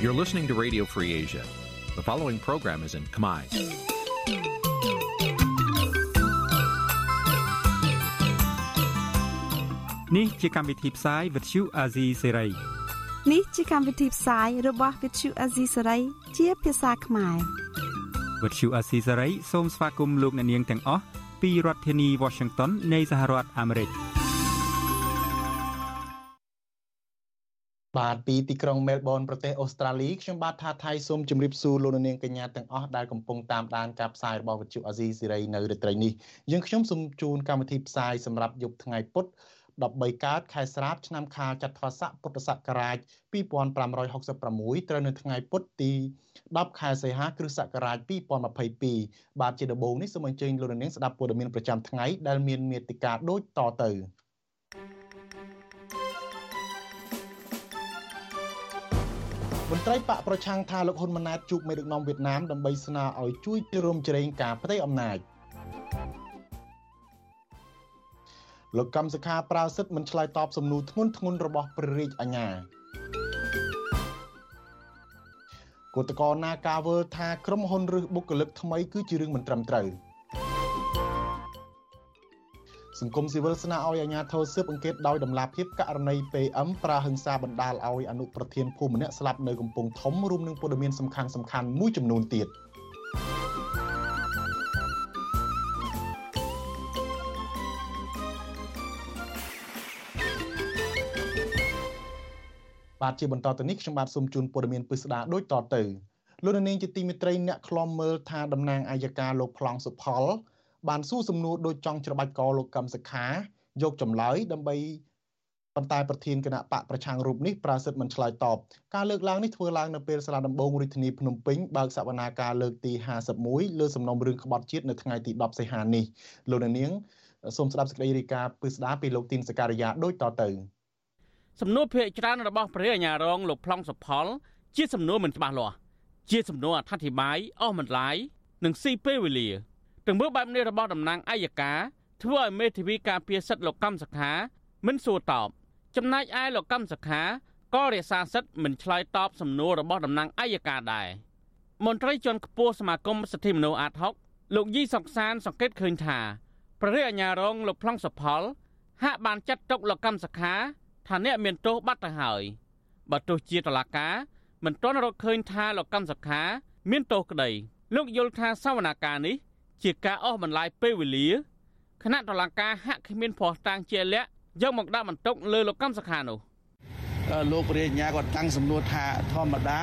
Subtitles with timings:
[0.00, 1.42] You're listening to Radio Free Asia.
[1.96, 3.42] The following program is in Khmer.
[10.14, 12.50] Nǐ ជាកម្មវិធីផ្សាយ Vuthu Azizi Serai
[13.32, 16.00] នេះជាកម្មវិធីផ្សាយរបស់ Vuthu Azizi Serai
[16.36, 17.36] ជាភាសាខ្មែរ
[18.42, 21.02] Vuthu Azizi Serai សូមស្វាគមន៍លោកអ្នកនាងទាំងអស់
[21.42, 23.90] ពីរដ្ឋធានី Washington នៃសហរដ្ឋអាមេរិក។
[27.98, 36.12] បាទពីទីក្រុងមែលប៊នប្រទេសអូស្ត្រាលីខ្ញុំបាទថាថៃសូមជម្រាបសួរលោកនាងកញ្ញាទាំងអស់ដែលកំពុងតាមដានការផ្សាយរបស់វិទ្យុអាស៊ីសេរីនៅរាត្រីនេះ
[36.50, 39.26] យើងខ្ញុំសូមជូនកម្មវិធីផ្សាយសម្រាប់យប់ថ្ងៃពុធ
[39.66, 42.96] 13កើតខែស្រាបឆ្នាំខាលចត្វាស័កពុទ្ធសករាជ
[43.32, 45.92] 2566ត្រូវនៅថ្ងៃពុធទី
[46.36, 47.98] 10ខែសីហាគ្រិស្តសករាជ
[48.68, 53.92] 2022បាទជាដំបូងនេះសូមអញ្ជើញលោកនាងស្ដាប់ព័ត៌មានប្រចាំថ្ងៃដែលមានមេតិការដូចតទៅ
[59.72, 65.18] មន្ត្រីបកប្រឆាំងថាលោកហ៊ុនម៉ាណែតជួបមេដឹកនាំវៀតណាមដើម្បីស្នើឲ្យជួយជ្រោមជ្រែងការផ្ទៃអំណាច
[68.76, 72.48] លោកកម្មសខាប្រើសិទ្ធិមិនឆ្លើយតបសំណួរធ្ងន់ធ្ងររបស់ព្រះរាជអាជ្ញា
[75.96, 79.86] គតកោណាការវើថាក្រុមហ៊ុនឬបុគ្គលិកថ្មីគឺជារឿងមិនត្រឹមត្រូវ
[83.00, 92.46] សង្គមស៊ីវិលស្នើឲ្យអាជ្ញាធរស៊ើបអង្កេតដោយដំណាភាពករណី PM ប្រើហិង្សាបណ្ដាលឲ្យអនុប្រធានភូមិម្នាក់ស្លាប់នៅកំពង់ធំរួមនឹងព័ត៌មានសំខាន់សំខាន់មួយចំនួនទៀត
[103.02, 105.82] បាទជាបន្តទៅនេះខ្ញុំបាទសូមជូនព័ត៌មានពិស្ដាដូចតទៅ
[106.44, 110.24] លោកនាងជាទីមេត្រីអ្នកខ្លំមើលថាតំណាងអាយកាលោកប្លង់សុផល
[110.88, 113.26] បានសួរសំណួរដោយចង់ច្របាច់កលោកកឹមសុខា
[113.82, 114.76] យកចម្លើយដើម្បី
[115.76, 118.58] ប៉ុន្តែប្រធានគណៈបកប្រឆាំងរូបនេះប្រាសិទ្ធមិនឆ្លើយតប
[118.94, 122.92] ការលើកឡើងនេះធ្វើឡើងនៅពេលសាលាដំបងរាជធានីភ្នំពេញបើកសវនាការលើកទី
[123.36, 126.04] 51លើសំណុំរឿងក្បត់ជាតិនៅថ្ងៃទី10សីហានេះ
[126.50, 126.92] លោកនាង
[127.56, 130.48] សូមស្ដាប់សេចក្តីរាយការណ៍ពិស្ដាពីលោកទីនសការីយ៉ាដូចតទៅ
[131.60, 134.26] សំណួរភាគច្រើនរបស់ព្រះអាញារងលោកប្លង់សុផល
[134.76, 135.74] ជាសំណួរមិនច្បាស់លាស់
[136.30, 138.16] ជាសំណួរអត្ថាធិប្បាយអស់មិនឡាយ
[138.64, 139.48] និងស៊ីពេលវេលា
[140.10, 141.78] ទង្វើបែបនេះរបស់តំណាងអัยការ
[142.22, 144.30] ធ្វើឲ្យមេធាវីការពារសិទ្ធិលោកកម្មសខា
[144.86, 145.48] មិនសួរតប
[145.96, 147.22] ចំណែកឯលោកកម្មសខា
[147.74, 151.08] ក៏រក្សាសិទ្ធិមិនឆ្លើយតបសំណួររបស់តំណាងអัยការដែរ
[151.86, 153.92] មន្ត្រីជាន់ខ្ពស់សមាគមសិទ្ធិមនុស្សអាត
[154.24, 156.18] 6លោកយីសុកសានសង្កេតឃើញថា
[156.80, 158.42] ព្រះរាជអាជ្ញារងលោកប្លង់សុផល
[159.02, 160.54] ហាក់បានចាត់ទុកលោកកម្មសខា
[161.08, 162.42] ថាអ្នកមានទោសបាត់ទៅហើយ
[163.10, 164.08] បើទោះជាតឡាកា
[164.64, 166.42] មិនទាន់រកឃើញថាលោកកម្មសខា
[166.90, 167.50] មានទោសក្តី
[167.94, 169.36] លោកយល់ថាសវនាការនេះ
[169.82, 171.28] ជាការអស់បន្លាយពេលវេលា
[172.02, 174.28] គណៈតុលាការហាក់គ្មានភ័ស្តុតាងជាក់លាក់
[174.62, 176.38] យកមកដាក់បន្ទុកលើលោកកម្មសខានោះ
[177.52, 179.82] លោករាជញ្ញាគាត់តាំងសំណួរថាធម្មតា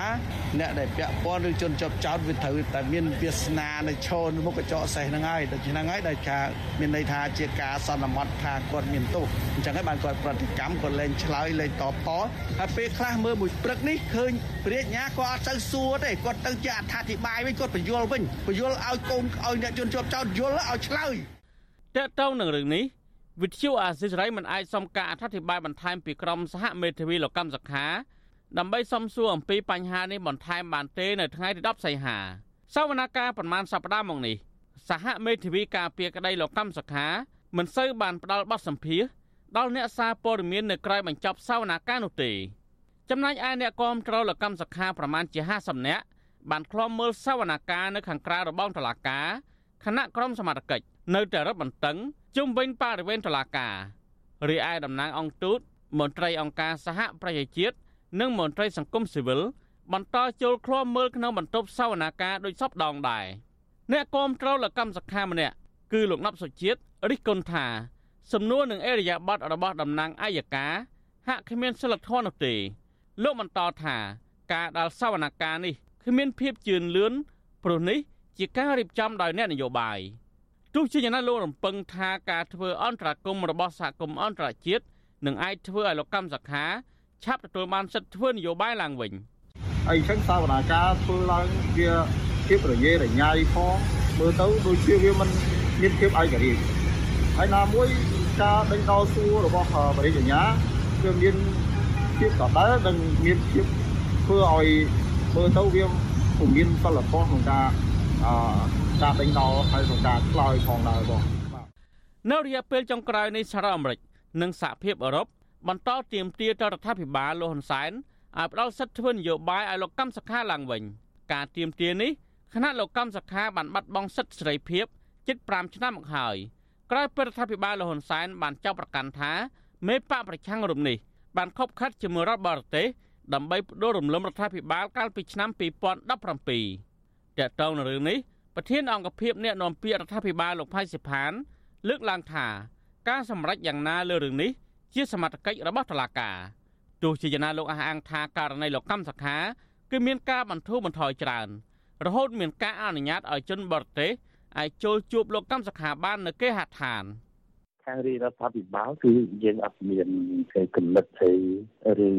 [0.59, 6.39] អ្នកដែលពាក់ព័ន្ធឬជនជាប់ចោតវាត្រូវតែមានវាសនានៅឈរមុខកញ្ចក់សេះហ្នឹងហើយដូច្នេះហើយដែលថា
[6.79, 12.09] មានន័យថាជាការសន្មត់ថាគាត់មានទោសអញ្ចឹងហើយបានគាត់ប្រតិកម្មគាត់លែងឆ្លើយលែងតបត
[12.59, 14.31] ហើយពេលខ្លះមើលមួយព្រឹកនេះឃើញ
[14.72, 21.13] រាជញ្ញាគាត់អត់ទៅសួរទេគាត់ទៅជាអត្ថាធិប្បាយវិញគាត់បញ្យល់វិញបញ្យល់ឲ្យកូនឲ្យអ្នកជនជាប់ចោតយល់ឲ្យឆ្លើយ
[21.97, 22.84] តើតើនឹងរឿងនេះ
[23.41, 27.85] វិទ្យុអាស៊ីសេរីមិនអាចសុំការអធិប្បាយបន្ថែមពីក្រមសហមេធាវីលោកកម្មសខា
[28.57, 32.18] ដើម្បីសំសួរអំពីបញ្ហានេះបន្ថែមបានទេនៅថ្ងៃទី10សីហា
[32.75, 34.35] សវនកម្មប្រមាណសប្តាហ៍មកនេះ
[34.90, 37.07] សហមេធាវីការពារក្តីលោកកម្មសខា
[37.57, 39.03] មិនសូវបានផ្ដល់បទសម្ភាស
[39.57, 42.31] ដល់អ្នកសារព័ត៌មាននៅក្រៅបញ្ចប់សវនកម្មនោះទេ
[43.09, 46.03] ចំណែកឯអ្នកគាំទ្រលោកកម្មសខាប្រមាណជា50នាក់
[46.52, 49.28] បានឃ្លាំមើលសវនកម្មនៅខាងក្រៅរបងតុលាការ
[49.84, 50.85] គណៈក្រុមសមត្ថកិច្ច
[51.16, 51.97] នៅតែរឹតបន្តឹង
[52.38, 53.75] ជុំវិញបរិវេណតុលាការ
[54.50, 55.59] រីឯតំណាងអង្គទូត
[56.00, 57.75] មន្ត្រីអង្គការសហប្រជាជាតិ
[58.19, 59.41] និងមន្ត្រីសង្គមស៊ីវិល
[59.94, 63.25] បន្តចូលឃ្លាំមើលក្នុងបន្ទប់សវនាការដោយសពដងដែរ
[63.91, 65.55] អ្នកគាំទ្រលកម្មសខាម្នាក់
[65.93, 66.79] គឺលោកណប់សុជាតិ
[67.09, 67.66] រិះគន់ថា
[68.34, 70.73] សំណួរនឹងអេរយាប័តរបស់តំណាងអัยការ
[71.28, 72.53] ហាក់គ្មានសិលធម៌នោះទេ
[73.23, 73.96] លោកបន្តថា
[74.53, 75.73] ការដាល់សវនកម្មនេះ
[76.03, 77.14] គ្មានភាពជឿនលឿន
[77.64, 77.99] ព្រោះនេះ
[78.37, 79.99] ជាការរៀបចំដោយអ្នកនយោបាយ។
[80.77, 84.83] ទោះជាយ៉ាងណាលោករំពឹងថាការធ្វើអន្តរាគមរបស់សហគមន៍អន្តរជាតិ
[85.25, 86.66] នឹងអាចធ្វើឲ្យលោកកម្មសខា
[87.23, 89.11] ឆាប់ទទួលបានសិទ្ធិធ្វើនយោបាយឡើងវិញ
[89.87, 91.45] ហើយអញ្ចឹងសាវនាការធ្វើឡើង
[91.77, 91.91] វា
[92.47, 93.75] ភាពរញ៉េរញ៉ៃផង
[94.19, 95.29] មើលទៅដូចជាវាមិន
[95.81, 96.61] មានភាពឯករាជ្យ
[97.37, 97.87] ហើយណាមួយ
[98.41, 100.41] ការដេញដោលសួររបស់បរិយាញ្ញា
[101.03, 101.35] គឺមាន
[102.17, 103.66] ភាពដដែលនិងមានភាព
[104.25, 104.67] ធ្វើឲ្យ
[105.35, 105.85] មើលទៅវា
[106.37, 107.67] ពុំមានសិលធម៌ក្នុងការ
[108.25, 111.22] អឺ ការដេញដោលហើយក្នុងការឆ្លើយផងដែរបង
[112.32, 114.00] នៅរយៈពេលចុងក្រោយនៃសហរដ្ឋអាមេរិក
[114.42, 115.28] និងសហភាពអឺរ៉ុប
[115.68, 120.84] បន្តទាមទារទៅរដ្ឋាភិបាលលោកហ៊ុនសែនឲ្យផ្ដល់សិទ្ធិធ្វើនយោបាយឲ្យលោកកម្មសខាឡើងវិញ
[121.34, 122.12] ការទៀមទានេះ
[122.53, 124.86] គណៈលោកកម្មសខាបានបាត់បង់សិទ្ធិសេរីភាព
[125.28, 126.36] ជិត5ឆ្នាំមកហើយ
[126.92, 129.32] ក្រោយពេលរដ្ឋាភិបាលលហ៊ុនសែនបានចោទប្រកាន់ថា
[129.88, 130.97] មេបកប្រឆាំងរូបនេះ
[131.38, 132.88] បានខົບខិតជាមួយរដ្ឋបរទេស
[133.34, 138.18] ដើម្បីផ្ដួលរំលំរដ្ឋាភិបាលកាលពីឆ្នាំ2017តើតើនៅរឿងនេះ
[138.57, 141.31] ប្រធានអង្គភិបអ្នកនាំពាក្យរដ្ឋាភិបាលលោកផៃសិផាន
[141.87, 142.47] លើកឡើងថា
[143.09, 144.52] ការសម្រេចយ៉ាងណាលើរឿងនេះ
[144.93, 146.37] ជាសមត្ថកិច្ចរបស់តុលាការ
[147.03, 149.37] ទោះជាយ៉ាងណាលោកអះអាងថាករណីលោកកម្មសខា
[149.91, 151.47] គឺមានការបន្ធូរបន្ថយច្រើន
[152.05, 154.11] រហូតមានការអនុញ្ញាតឲ្យជនបរទេស
[154.58, 157.03] អាចចូលជួបលោកកម្មសខាបាននៅគេហដ្ឋាន
[157.85, 159.11] ខាងរាជរដ្ឋាភិបាលគឺ
[159.43, 160.08] យើងអត់មាន
[160.53, 161.34] គេកំណត់អី
[162.08, 162.11] ឬ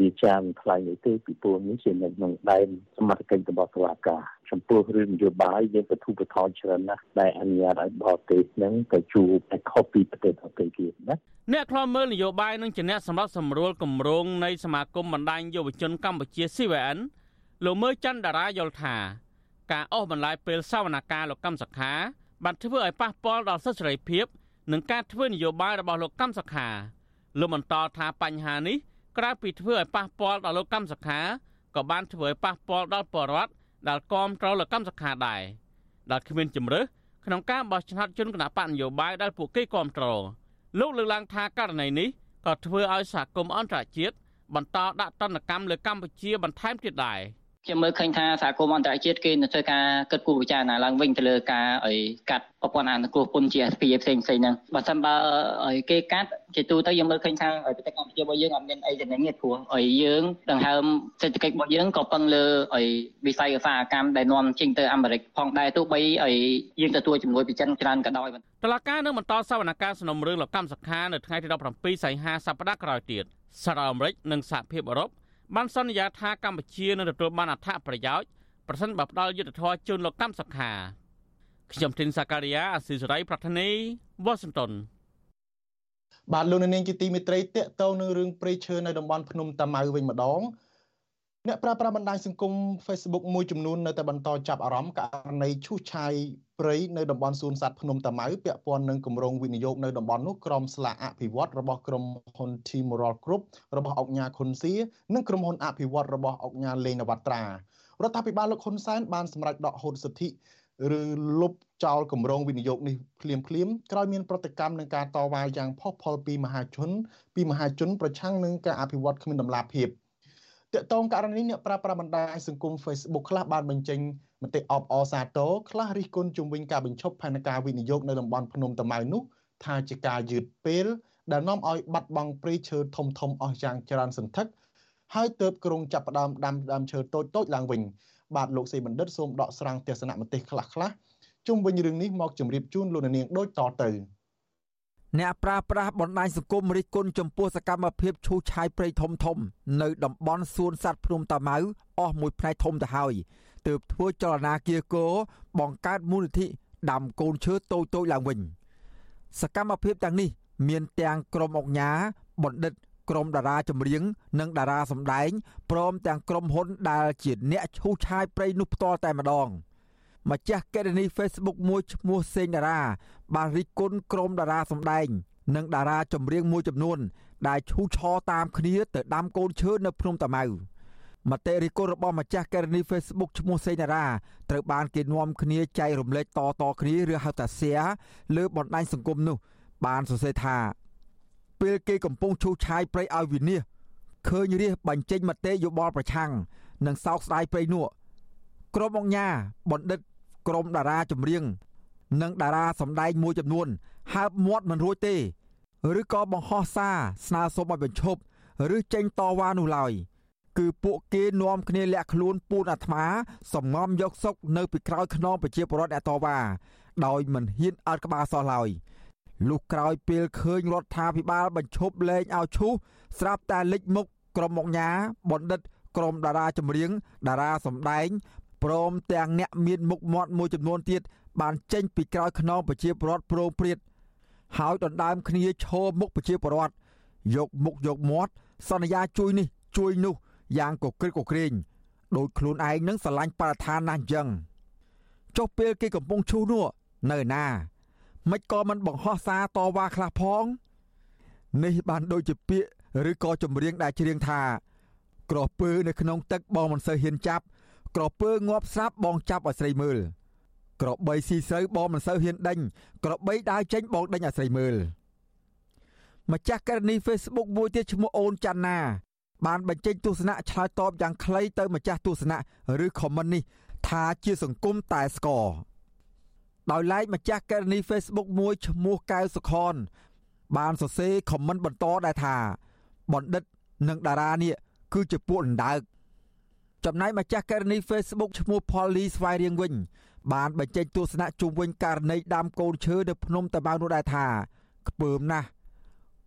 [0.00, 2.66] វិចារខ្លាំងអីទេពីព្រោះនេះជានៅក្នុងដែន
[2.96, 11.16] សមត្ថកិច្ចរបស់តុលាការចំពោះរឿងនយោបាយយើងក៏ទូបថយច្រើនណាស់ដែលអនុញ្ញាតឲ្យបរទេសនឹងទៅជួបតែខុសពីប្រទេសដទៃទៀតណា
[11.52, 16.98] អ្នកខ្លោមើលនយោបាយនឹងជាអ្នកសម្រាប់សម្រួលគម្រោងនៃសមាគមបណ្ដាញយុវជនកម្ពុជា CVN
[17.64, 18.96] លោកមើច័ន្ទតារាយល់ថា
[19.72, 21.92] ការអស់បន្លាយពេលសវនកម្មលោកកម្មសខា
[22.44, 24.26] បានធ្វើឲ្យប៉ះពាល់ដល់សិទ្ធិសេរីភាព
[24.70, 26.68] និងការធ្វើនយោបាយរបស់លោកកម្មសខា
[27.40, 28.76] លោកបន្តថាបញ្ហានេះ
[29.18, 31.20] ក្រៅពីធ្វើឲ្យប៉ះពាល់ដល់លោកកម្មសខា
[31.74, 33.50] ក៏បានធ្វើឲ្យប៉ះពាល់ដល់ប្រជាពលរដ្ឋ
[33.88, 35.42] ដែលគាំទ្រលោកកម្មសខាដែរ
[36.10, 36.84] ដែលគ្មានជំរើស
[37.24, 40.04] ក្នុងការបោះឆ្នោតជូនគណៈបកនយោបាយដែលពួកគេគាំទ្រ
[40.80, 42.08] លោកលើកឡើងថាករណីនេះ
[42.46, 44.14] ក៏ធ្វើឲ្យសហគមន៍អន្តរជាតិ
[44.54, 47.20] បន្តដាក់ទណ្ឌកម្មលើកម្ពុជាបន្ថែមទៀតដែរ។
[47.66, 51.98] ខ្ញុំមើលឃើញថាសហគមន៍អន្តរជាតិគេនឹងធ្វើការគិតគូរពិចារណាឡើងវិញទៅលើការឲ្យ
[52.30, 55.14] កាត់ប្រព័ន្ធអនុគ្រោះពន្ធ GSP ផ្សេងផ្សេងហ្នឹងបើសិនបើ
[55.66, 60.84] ឲ្យគេកាត់ជាទូទៅយើងមើលឃើញថាប្រទេសកម្ពុជារបស់យើងអត់មានអីចំណេញទេព្រោះឲ្យយើងដង្ហើម
[61.22, 62.44] សេដ្ឋកិច្ចរបស់យើងក៏ពឹងលើ
[62.76, 62.86] ឲ្យ
[63.26, 66.34] វិស័យឧស្សាហកម្មដែលនាំចេញទៅអាមេរិកផងដែរទោះបីឲ្យ
[66.80, 68.28] យើងទទួលជំនួយពីចិនច្រើនក៏ដោយ
[68.64, 73.24] តឡាការនឹងបន្តសវនកម្មសំណុំរឿងលោកកម្មសខានៅថ្ងៃទី17សីហាសប្តាហ៍ក្រោយទៀត
[73.64, 75.10] សារអាមេរិកនិងសហភាពអឺរ៉ុប
[75.56, 78.28] បានសន្យាថាកម្ពុជានឹងទទួលបានអត្ថប្រយោជន៍
[78.68, 80.70] ប្រសិនបើផ្ដល់យុទ្ធធរជូនលោកកម្មសខា
[81.72, 83.68] ខ្ញុំធីនសាការីយ៉ាអស៊ីសេរីប្រធានី
[84.24, 84.70] វ៉ាស៊ីនតោន
[86.32, 90.40] បាទលោកនាងជាទីមេត្រីតកតងនឹងរឿងព្រៃឈើនៅតំបន់ភ្នំតាម៉ៅវិញម្ដង
[91.48, 92.52] អ្នកប្រើប្រាស់បណ្ដាញសង្គម
[92.86, 96.12] Facebook មួយចំនួននៅតែបន្តចាប់អារម្មណ៍ករណីឈូសឆាយ
[96.62, 102.04] ព្រៃនៅតំបន់សួនសត្វភ្នំតាម៉ៅពាក់ព័ន្ធនឹងគម្រោងវិនិយោគនៅតំបន់នោះក្រុមស្លាកអភិវឌ្ឍរបស់ក្រុម
[102.36, 103.42] ហ៊ុន Timoral Group
[103.76, 104.72] របស់អង្គការខុនសៀ
[105.14, 107.48] និងក្រុមហ៊ុនអភិវឌ្ឍរបស់អង្គការលេងនវត្រារ
[108.08, 110.28] ដ្ឋាភិបាលលោកហ៊ុនសែនបានសម្រេចដកហូតសិទ្ធិ
[110.98, 111.02] ឬ
[111.40, 111.52] លុប
[111.84, 116.90] ចោលគម្រោងវិនិយោគនេះភ្លាមភ្លាមក្រោយមានប្រតិកម្មនឹងការតវ៉ាយ៉ាងផុសផុលពីមហាជន
[117.34, 119.88] ពីមហាជនប្រឆាំងនឹងការអភិវឌ្ឍគ្មានដំណាភៀប
[120.74, 124.00] តកតងករណីនេះអ្នកប្រើប្រាស់បណ្ដាញសង្គម Facebook ខ្លះបានបញ្ចេញ
[124.42, 129.22] មតិអបអរសាទរខ្លះរិះគន់ជំវិញការបញ្ឈប់ផែនការវិនិយោគនៅតំបន់ភ្នំតាម៉ៅនោះ
[129.64, 130.86] ថាជាការយឺតពេល
[131.32, 134.46] ដែលនាំឲ្យបាត់បង់ព្រៃឈើធំធំអស់យ៉ាងច្រើនសន្ធឹក
[135.14, 137.80] ហើយទើបក្រុងចាប់ផ្ដើមដាំដើមឈើតូចតូចឡើងវិញ
[138.36, 140.90] បាទលោកសេបណ្ឌិតសូមដកស្រង់ទស្សនៈមតិខ្លះខ្លះ
[141.46, 143.90] ជុំវិញរឿងនេះមកជម្រាបជូនលោកនាងដូចតទៅ
[145.18, 149.38] អ្នកប្រើប្រាស់បណ្ដាញសង្គមរិះគន់ចំពោះសកម្មភាពឈូសឆាយព្រៃធំធំ
[149.82, 151.58] នៅតំបន់សួនសត្វភ្នំតាម៉ៅ
[151.98, 153.14] អស់មួយផ្នែកធំទៅហើយ
[153.66, 155.06] ទើបធ្វើចលនាគៀកោ
[155.60, 156.46] បង្កើតមូលនិធិ
[156.90, 158.38] ដាំកូនឈើតូចតូចឡើងវិញ
[159.40, 160.28] សកម្មភាពទាំងនេះ
[160.68, 161.98] មានទាំងក្រុមអង្គការ
[162.44, 162.72] បណ្ឌិត
[163.10, 164.02] ក្រុមតារាចម្រៀង
[164.40, 165.30] និងតារាសម្ដែង
[165.70, 169.48] ព្រមទាំងក្រុមហ៊ុនដែលជាអ្នកឈូសឆាយព្រៃនោះផ្ទាល់តែម្ដង
[170.30, 172.80] ម្ចាស់កេរនី Facebook មួយឈ្មោះសេងតារា
[173.34, 175.06] បានរិះគន់ក្រុមតារាសម្ដែង
[175.56, 176.98] និងតារាចម្រៀងមួយចំនួន
[177.48, 180.44] ដែលឈូសឆរតាមគ្នាទៅដាំកូនឈើនៅភ្នំតាម៉ៅ
[181.30, 184.06] មតិរិះគន់របស់ម្ចាស់កេរនី Facebook ឈ្មោះសេងតារា
[184.50, 187.88] ត្រូវបានគេនាំគ្នាចែករំលែកតតគ្នាឬហៅថា share
[188.36, 189.36] លើបណ្ដាញសង្គមនោះ
[189.86, 190.56] បានសរសេរថា
[191.60, 193.72] ពេលគេកំពុងឈូសឆាយព្រៃឲ្យវិនិច្ឆ័យ
[194.28, 196.30] ឃើញរាសបញ្ចេញមតិយោបល់ប្រឆាំង
[196.86, 197.84] និងសោកស្ដាយព្រៃនោះ
[198.76, 199.34] ក្រុមអង្គការ
[199.70, 200.00] បណ្ឌិត
[200.48, 201.44] ក្រុមតារាចម្រៀង
[202.22, 203.68] និងតារាសម្ដែងមួយចំនួន
[204.14, 205.16] ហើបមាត់មិនរួចទេ
[206.00, 206.96] ឬក៏បង្ហោះសារ
[207.26, 208.20] ស្នើសុំឲ្យបញ្ឈប់
[208.76, 209.92] ឬចេញតវ៉ានោះឡើយ
[210.58, 213.04] គឺពួកគេនាំគ្នាលាក់ខ្លួនពូនអាត្មា
[213.54, 216.38] សំងំយកសុកនៅពីក្រោយខ្នងប្រជាពលរដ្ឋអ្នកតវ៉ា
[217.06, 218.68] ដោយមិនហ៊ានអើតក្បាលសោះឡើយ
[219.48, 222.72] លុះក្រោយពេលឃើញរដ្ឋាភិបាលបញ្ឈប់លែងឲ្យឈូស
[223.18, 224.06] ស្រាប់តែលេចមុខ
[224.36, 224.90] ក្រុមមកញ៉ា
[225.30, 225.60] បណ្ឌិត
[225.96, 226.90] ក្រុមតារាចម្រៀង
[227.28, 228.08] តារាសម្ដែង
[228.62, 231.02] ព្រមទាំងអ្នកមានមុខមាត់មួយចំនួនទៀត
[231.40, 233.78] បានចេញពីក្រោយខ្នងប្រជាពលរដ្ឋប្រងព្រាត
[234.58, 236.74] ហើយដណ្ដើមគ្នាឈរមុខប្រជាពលរដ្ឋ
[237.36, 238.32] យកមុខយកមាត់
[238.68, 240.14] សន្យាជួយនេះជួយនោះ
[240.58, 241.52] យ៉ាងកក្រឹកកក្រែង
[242.16, 244.26] ដោយខ្លួនឯងនឹងស្រឡាញ់បរិស្ថានណាស់អញ្ចឹង
[245.36, 246.64] ចុះពេលគេកំពុងឈូសនោះ
[247.10, 247.46] នៅណា
[248.30, 250.44] មិនក៏មិនបង្ហោះសារតវ៉ាខ្លះផង
[251.62, 252.68] នេះបានដូចជាពាក្យ
[253.10, 254.40] ឬក៏ចម្រៀងដែលច្រៀងថា
[255.30, 257.44] ក្រពើនៅក្នុងទឹកបងមិនសូវហ៊ានចាប់
[257.96, 259.98] ក្រពើងាប់ស្រាប់បងចាប់ឲ្យស្រីមើល
[260.82, 262.58] ក្របីស៊ីស្រូវបងមិនសូវហ៊ានដេញ
[263.04, 264.74] ក្របីដើរចេញបងដេញឲ្យស្រីមើល
[266.32, 268.78] ម្ចាស់ករណី Facebook មួយទៀតឈ្មោះអូនច័ន្ទណា
[269.46, 272.38] បានបញ្ចេញទស្សនៈឆ្លើយតបយ៉ាងខ្លីទៅម្ចាស់ទស្សនៈ
[272.84, 273.42] ឬ comment នេះ
[273.88, 275.46] ថាជាសង្គមតែស្គរ
[276.70, 279.74] ដោយឡែកម្ចាស់ករណី Facebook មួយឈ្មោះកៅសុខន
[280.56, 282.36] បានសរសេរ comment បន្តដែរថា
[283.12, 283.42] បណ្ឌិត
[283.88, 284.52] និងតារានេះ
[284.92, 285.80] គឺជាពួកដណ្ដើក
[286.85, 289.73] ចំណែកម្ចាស់ករណី Facebook ឈ្មោះ Polly ស្វាយរៀងវិញ
[290.33, 294.25] បានបញ្ចេញទស្សនៈជុំវិញករណីដាំកូនឈើនៅភ្នំតាម៉ៅនោះដែរថា
[294.87, 295.47] ខ្ពើមណាស់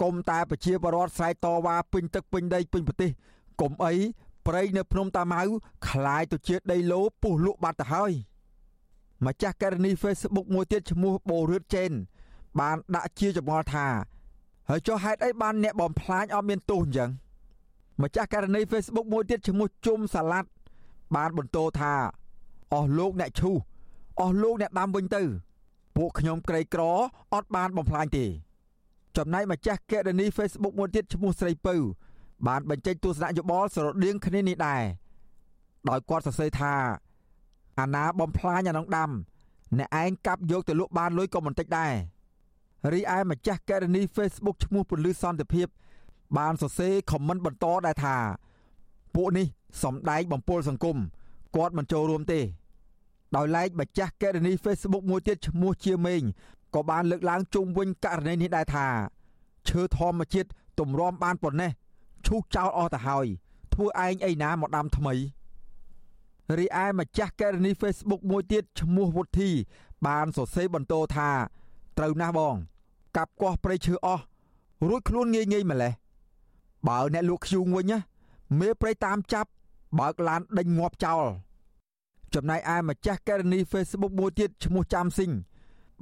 [0.03, 3.11] គុំតែប្រជាពលរដ្ឋស្រែកតវ៉ាពេញទឹកពេញដីពេញប្រទេស
[3.61, 3.95] គុំអី
[4.47, 5.43] ព្រៃនៅភ្នំតាម៉ៅ
[5.89, 8.13] คล้ายទៅជាដីឡូពុះលក់បាត់ទៅហើយ
[9.27, 11.91] ម្ចាស់ករណី Facebook មួយទៀតឈ្មោះបូរឿតចេន
[12.61, 13.87] បានដាក់ជាចម្ងល់ថា
[14.69, 17.11] ហើយចុះហេតុអីបានអ្នកបំផ្លាញអត់មានទោសអញ្ចឹង
[18.02, 20.50] ម្ចាស់ករណី Facebook មួយទៀតឈ្មោះជុំសាឡាត់
[21.16, 21.94] បានបន្តថា
[22.74, 23.56] អស់លោកអ្នកឈូស
[24.22, 25.24] អស់លោកអ្នកដាំវិញទៅ
[25.96, 26.82] ពួកខ្ញុំក្រីក្រ
[27.34, 28.26] អត់បានបំផ្លាញទេ
[29.18, 31.76] ចំណែកម្ចាស់កេរនី Facebook មួយទៀតឈ្មោះស្រីពៅ
[32.48, 34.84] បានបញ្ចេញទស្សនៈយោបល់ស្រដៀងគ្នានេះដែរ
[35.90, 36.74] ដោយគាត់សរសេរថា
[37.80, 39.10] អាណាបំផ្លាញអានងដាំ
[39.78, 41.94] អ្នកឯងកាប់យកទៅលក់បានលុយក៏មិនតិចដែរ
[42.94, 45.68] រីឯម្ចាស់កេរនី Facebook ឈ្មោះពលឺសន្តិភាព
[46.38, 48.16] បានសរសេរខមមិនបន្តដែរថា
[49.16, 49.48] ពួកនេះ
[49.84, 50.98] សំដែងបំពល់សង្គម
[51.56, 52.40] គាត់មិនចូលរួមទេ
[53.36, 56.22] ដោយឡែកម្ចាស់កេរនី Facebook មួយទៀតឈ្មោះជាមេង
[56.76, 58.88] ក៏បានលើកឡើងជុំវិញករណីនេះដែរថា
[59.70, 61.72] ឈើធម្មជាតិទម្រាំបានប៉ុណ្ណេះ
[62.26, 63.26] ឈូសចោលអស់ទៅហើយ
[63.74, 65.14] ធ្វើឯងអីណាមកដាំថ្មី
[66.58, 69.50] រីឯម្ចាស់ករណី Facebook មួយទៀតឈ្មោះវុធី
[70.08, 71.30] បានសរសេរបន្តថា
[71.98, 72.56] ត្រូវណាស់បង
[73.18, 74.24] កាប់គាស់ព្រៃឈើអស់
[74.88, 75.94] រួចខ្លួនងាយងាយម្លេះ
[76.88, 78.00] បើអ្នកលក់ខ្យូងវិញណា
[78.60, 79.50] មេព្រៃតាមចាប់
[80.00, 81.24] បើកឡានដេញងាប់ចោល
[82.34, 85.32] ចំណែកឯម្ចាស់ករណី Facebook មួយទៀតឈ្មោះចាំស៊ីង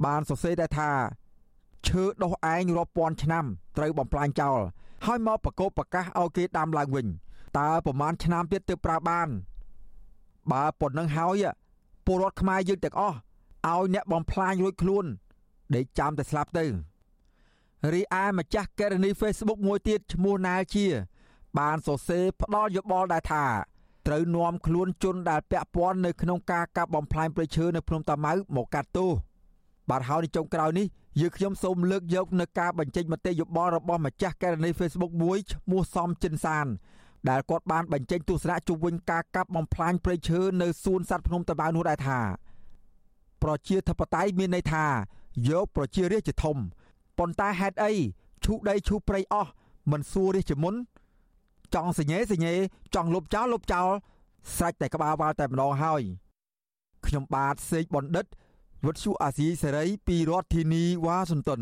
[0.05, 0.91] បានសរសេរដែរថា
[1.87, 3.45] ឈើដុះឯងរាប់ពាន់ឆ្នាំ
[3.77, 4.59] ត្រូវបំផ្លាញចោល
[5.05, 7.07] ហើយមកប្រកបប្រកាសឲ្យគេដាំឡើងវិញ
[7.57, 9.27] តើប្រមាណឆ្នាំទៀតទើបប្រើបាន
[10.51, 11.45] បើប៉ុណ្ណឹងហើយ
[12.05, 13.17] ពលរដ្ឋខ្មែរយើងទាំងអស់
[13.67, 15.05] ឲ្យអ្នកបំផ្លាញរួចខ្លួន
[15.75, 16.65] ដេកចាំតែស្លាប់ទៅ
[17.91, 20.85] រីឯម្ចាស់ករណី Facebook មួយទៀតឈ្មោះណាលជា
[21.57, 23.45] បានសរសេរផ្ដល់យោបល់ដែរថា
[24.07, 29.11] ត្រូវនាំខ្លួនជនដែលពាក់ព័ន្ធនៅក្នុងការកាប់បំផ្លាញព្រៃឈើនៅភ្នំតាម៉ៅមកកាត់ទោស
[29.89, 30.87] បាទហើយនៅចុងក្រោយនេះ
[31.19, 36.67] យើងខ្ញុំសូមលើកយកនៅការបញ្ចេញមតិយោបល់របស់ម្ចាស់ករណី Facebook មួយឈ្មោះសំចិនសាន
[37.29, 42.19] ដែលគាត់បានបញ្ចេញទស្សនៈជុំវិញការកាប់បំផ្លាញព្រៃឈើនៅសួនសត្វភ្នំតាម៉ៅនោះដែរថា
[43.43, 44.85] ប្រជាធិបតេយ្យមានន័យថា
[45.49, 46.57] យកប្រជារាស្ត្រជាធំ
[47.17, 47.91] ប៉ុន្តែហេតុអី
[48.45, 49.51] ឈូដីឈូព្រៃអស់
[49.91, 50.75] មិនសួររាជជាមុន
[51.73, 52.53] ចង់សញ្ញេសញ្ញេ
[52.95, 53.87] ចង់លុបចោលលុបចោល
[54.55, 56.01] ស្រេចតែក្បាលវ៉ាល់តែម្ដងហើយ
[57.05, 58.25] ខ្ញុំបាទសេកបណ្ឌិត
[58.85, 61.61] វុទ្ធុអាស៊ីសេរីពីរដ្ឋធានីវ៉ាស៊ីនតោន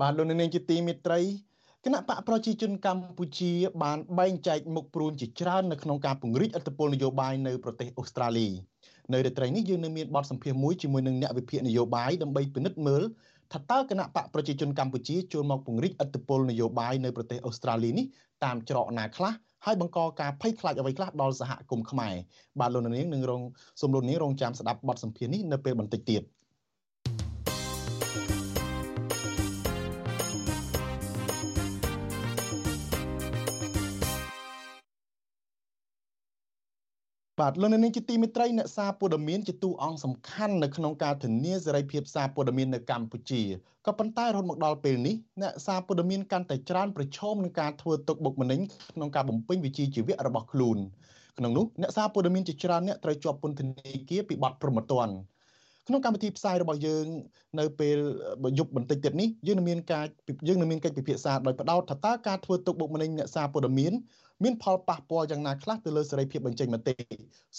[0.00, 1.20] បាទលោកនាងជាទីមេត្រី
[1.84, 8.48] គណៈបកប្រជាជនកម្ពុជាបានបែងចែកមុខព្រួញជាច្រើននៅក្នុងការពង្រីកអធិបតេយ្យនយោបាយនៅប្រទេសអូស្ត្រាលី
[9.12, 13.02] នៅរាត្រីនេះយើងនៅមានបទសម្ភាសន៍មួយជាមួយនឹងអ្នកវិភាគនយោបាយដើម្បីពិនិត្យមើល
[13.52, 18.06] ថាតើគណៈបកប្រជាជនកម្ពុជាចូលមកពង្រីកអធិបតេយ្យនយោបាយនៅប្រទេសអូស្ត្រាលីនេះ
[18.44, 19.32] តាមច្រកណាខ្លះ
[19.64, 22.14] ហើយបង្កការភ័យខ្លាចអ្វីខ្លះដល់សហគមន៍ខ្មែរ
[22.60, 23.42] បាទលោកនាងនឹងរង
[23.80, 26.22] សូមលោកនាងរងចាំស្ដាប់បទសម្ភាសន៍នេះនៅពេលបន្តិចទៀត
[37.40, 43.42] បាទលោកនាងជាទីមេត្រីអ្នកសារព័ត៌មានជាតួអង្គសំខាន់នៅក្នុងការធានាសេរីភាពសារព័ត៌មាននៅកម្ពុជា
[43.86, 48.60] ក៏ប៉ុន្តែរហូតមកដល់ពេលនេះអ្នកសារព័ត៌មានកាន់តែច្រើនប្រឈមនឹងការធ្វើទុកបុកម្នេញ
[48.94, 50.78] ក្នុងការបំពេញវិជ្ជាជីវៈរបស់ខ្លួន
[51.38, 55.08] ក្នុងនោះអ្នកសារព័ត៌មានជាច្រើនអ្នកត្រូវជាប់ពន្ធនាគារពីបទប្រមទ័ន
[55.88, 57.06] ក្នុងកម្មវិធីផ្សាយរបស់យើង
[57.58, 57.98] នៅពេល
[58.58, 60.04] យប់បន្តិចទៀតនេះយើងនឹងមានការ
[60.48, 63.92] យើងនឹងមានកិច្ចពិភាក្សាដោយផ្ដោតថាតើការធ្វើទុកបុកម្នេញអ្នកសារព័ត៌មាន
[64.44, 66.94] មានផលប៉ះពាល់យ៉ាងណាខ្លះទៅលើសេរីភាពបញ្ចេញមតិ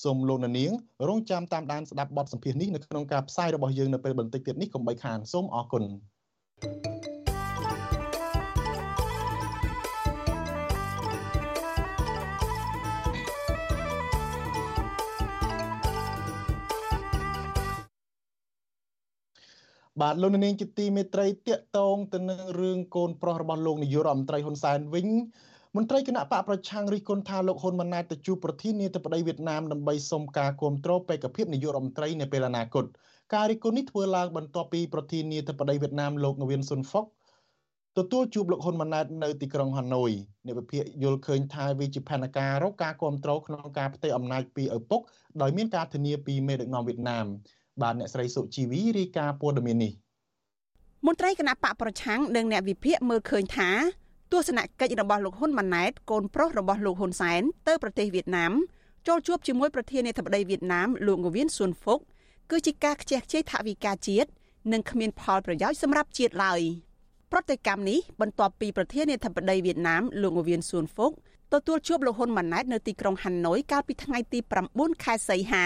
[0.03, 0.71] សូមលោកនាង
[1.07, 5.83] រងចាំតាមដានស្ដាប់បទសម្ភាសន៍នេះនៅក្នុងការផ្សាយរបស់យើងនៅពេលបន្តិចទៀតនេះកុំបីខានសូមអរគុណ
[6.61, 6.97] thank you
[20.01, 25.07] បាទលោកនាងជាទីមេត្រីតាកតងទៅនឹងរឿងកូនប្រុសរបស់លោកនាយករដ្ឋមន្ត្រីហ៊ុនសែនវិញ
[25.77, 32.85] មន្ត្រីគណៈបកប្រឆាំងរិះគន់ថាលោកហ៊ុនម៉ាណែតទៅជួបប្រធានាធិបតីវៀតណាមដើម្បីសុំការគាំទ្របេក្ខភាពនាយករដ្ឋមន្ត្រីនៅពេលអនាគត
[33.33, 37.05] ការរិះគន់នេះធ្វើឡើងបន្ទាប់ពីប្រធានាធិបតីវៀតណាមលោកងវៀនស៊ុនហ្វុក
[37.97, 40.11] ទទួលជួបលោកហ៊ុនម៉ាណែតនៅទីក្រុងហាណូយ
[40.45, 45.01] អ្នកវិភាគយល់ឃើញថាវាជាផែនការរកការគ្រប់គ្រងក្នុងការផ្ទេរអំណាចពីឪពុក
[45.41, 47.25] ដោយមានការធានាពីមេដឹកនាំវៀតណាម
[47.81, 49.93] បាទអ្នកស្រីសុជីវីរាយការណ៍ព័ត៌មាននេះ
[51.05, 53.69] មន្ត្រីគណៈបកប្រឆាំងនិងអ្នកវិភាគមើលឃើញថា
[54.31, 58.51] ទស្សនកិច្ចរបស់លោកហ៊ុនម៉ាណែតកូនប្រុសរបស់លោកហ៊ុនសែនទៅប្រទេសវៀតណាម
[59.07, 61.99] ចូលជួបជាមួយប្រធានាធិបតីវៀតណាមលោកងវៀនស៊ុនហ្វុក
[62.51, 64.29] គឺជាការខ្ជះខ្ជាយថវិកាជាតិ
[64.73, 66.61] និងគ្មានផលប្រយោជន៍សម្រាប់ជាតិឡើយ
[67.31, 71.11] ប្រតិកម្មនេះបន្ទាប់ពីប្រធានាធិបតីវៀតណាមលោកងវៀនស៊ុនហ្វុក
[71.53, 74.39] ទទួលជួបលោកហ៊ុនម៉ាណែតនៅទីក្រុងហាណូយកាលពីថ្ងៃទី
[74.71, 75.65] 9ខែសីហា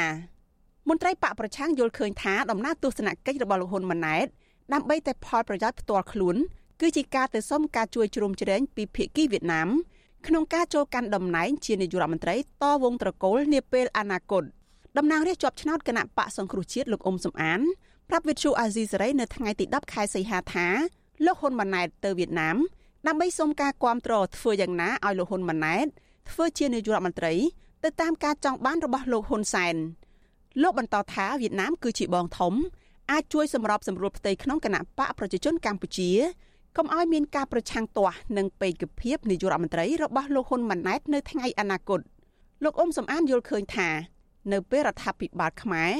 [0.89, 4.27] មន្ត្រីបកប្រឆាំងយល់ឃើញថាដំណើរទស្សនកិច្ចរបស់លោកហ៊ុនម៉ាណែត
[4.74, 6.36] ដើម្បីតែផលប្រយោជន៍ផ្ទាល់ខ្លួន
[6.82, 9.70] គឺជាការទៅសុំការជួយជ្រោមជ្រែងពីភាគីវៀតណាម
[10.28, 14.44] ក្នុងការចូលកាន់តំណែងជានាយករដ្ឋមន្ត្រីតវងត្រកូលនាពេលអនាគត
[14.98, 17.62] តំណាងរាស្ត្រជាប់ឆ្នោតគណៈបកសង្គ្រោះជាតិលោកអ៊ុំសំអាន
[18.10, 20.68] ប្រាប់វិទ្យុអាស៊ីសេរីនៅថ្ងៃទី10ខែសីហាថា
[21.26, 22.58] លោកហ៊ុនម៉ាណែតទៅវៀតណាម
[23.08, 25.88] ដើម្បីសុំការគាំទ្រធ្វើយ៉ាងណាឲ្យលោកហ៊ុនម៉ាណែត
[26.32, 27.34] ធ្វើជានាយករដ្ឋមន្ត្រី
[27.84, 29.76] ទៅតាមការចង់បានរបស់លោកហ៊ុនសែន
[30.62, 32.54] លោកបន្តថាវៀតណាមគឺជាបងធំ
[33.12, 36.10] អាចជួយសម្របសម្រួលផ្ទៃក្នុងគណៈបកប្រជាជនកម្ពុជា
[36.78, 42.00] កុំឲ្យមានការប្រឆាំងទាស់នឹងពេកភាពនាយករដ្ឋមន្ត្រីរបស់លោកហ៊ុនម៉ាណែតនៅថ្ងៃអនាគត
[42.63, 43.90] លោកអ៊ុំសំអានយល់ឃើញថា
[44.51, 45.92] នៅពេលរដ្ឋាភិបាលខ្មែរ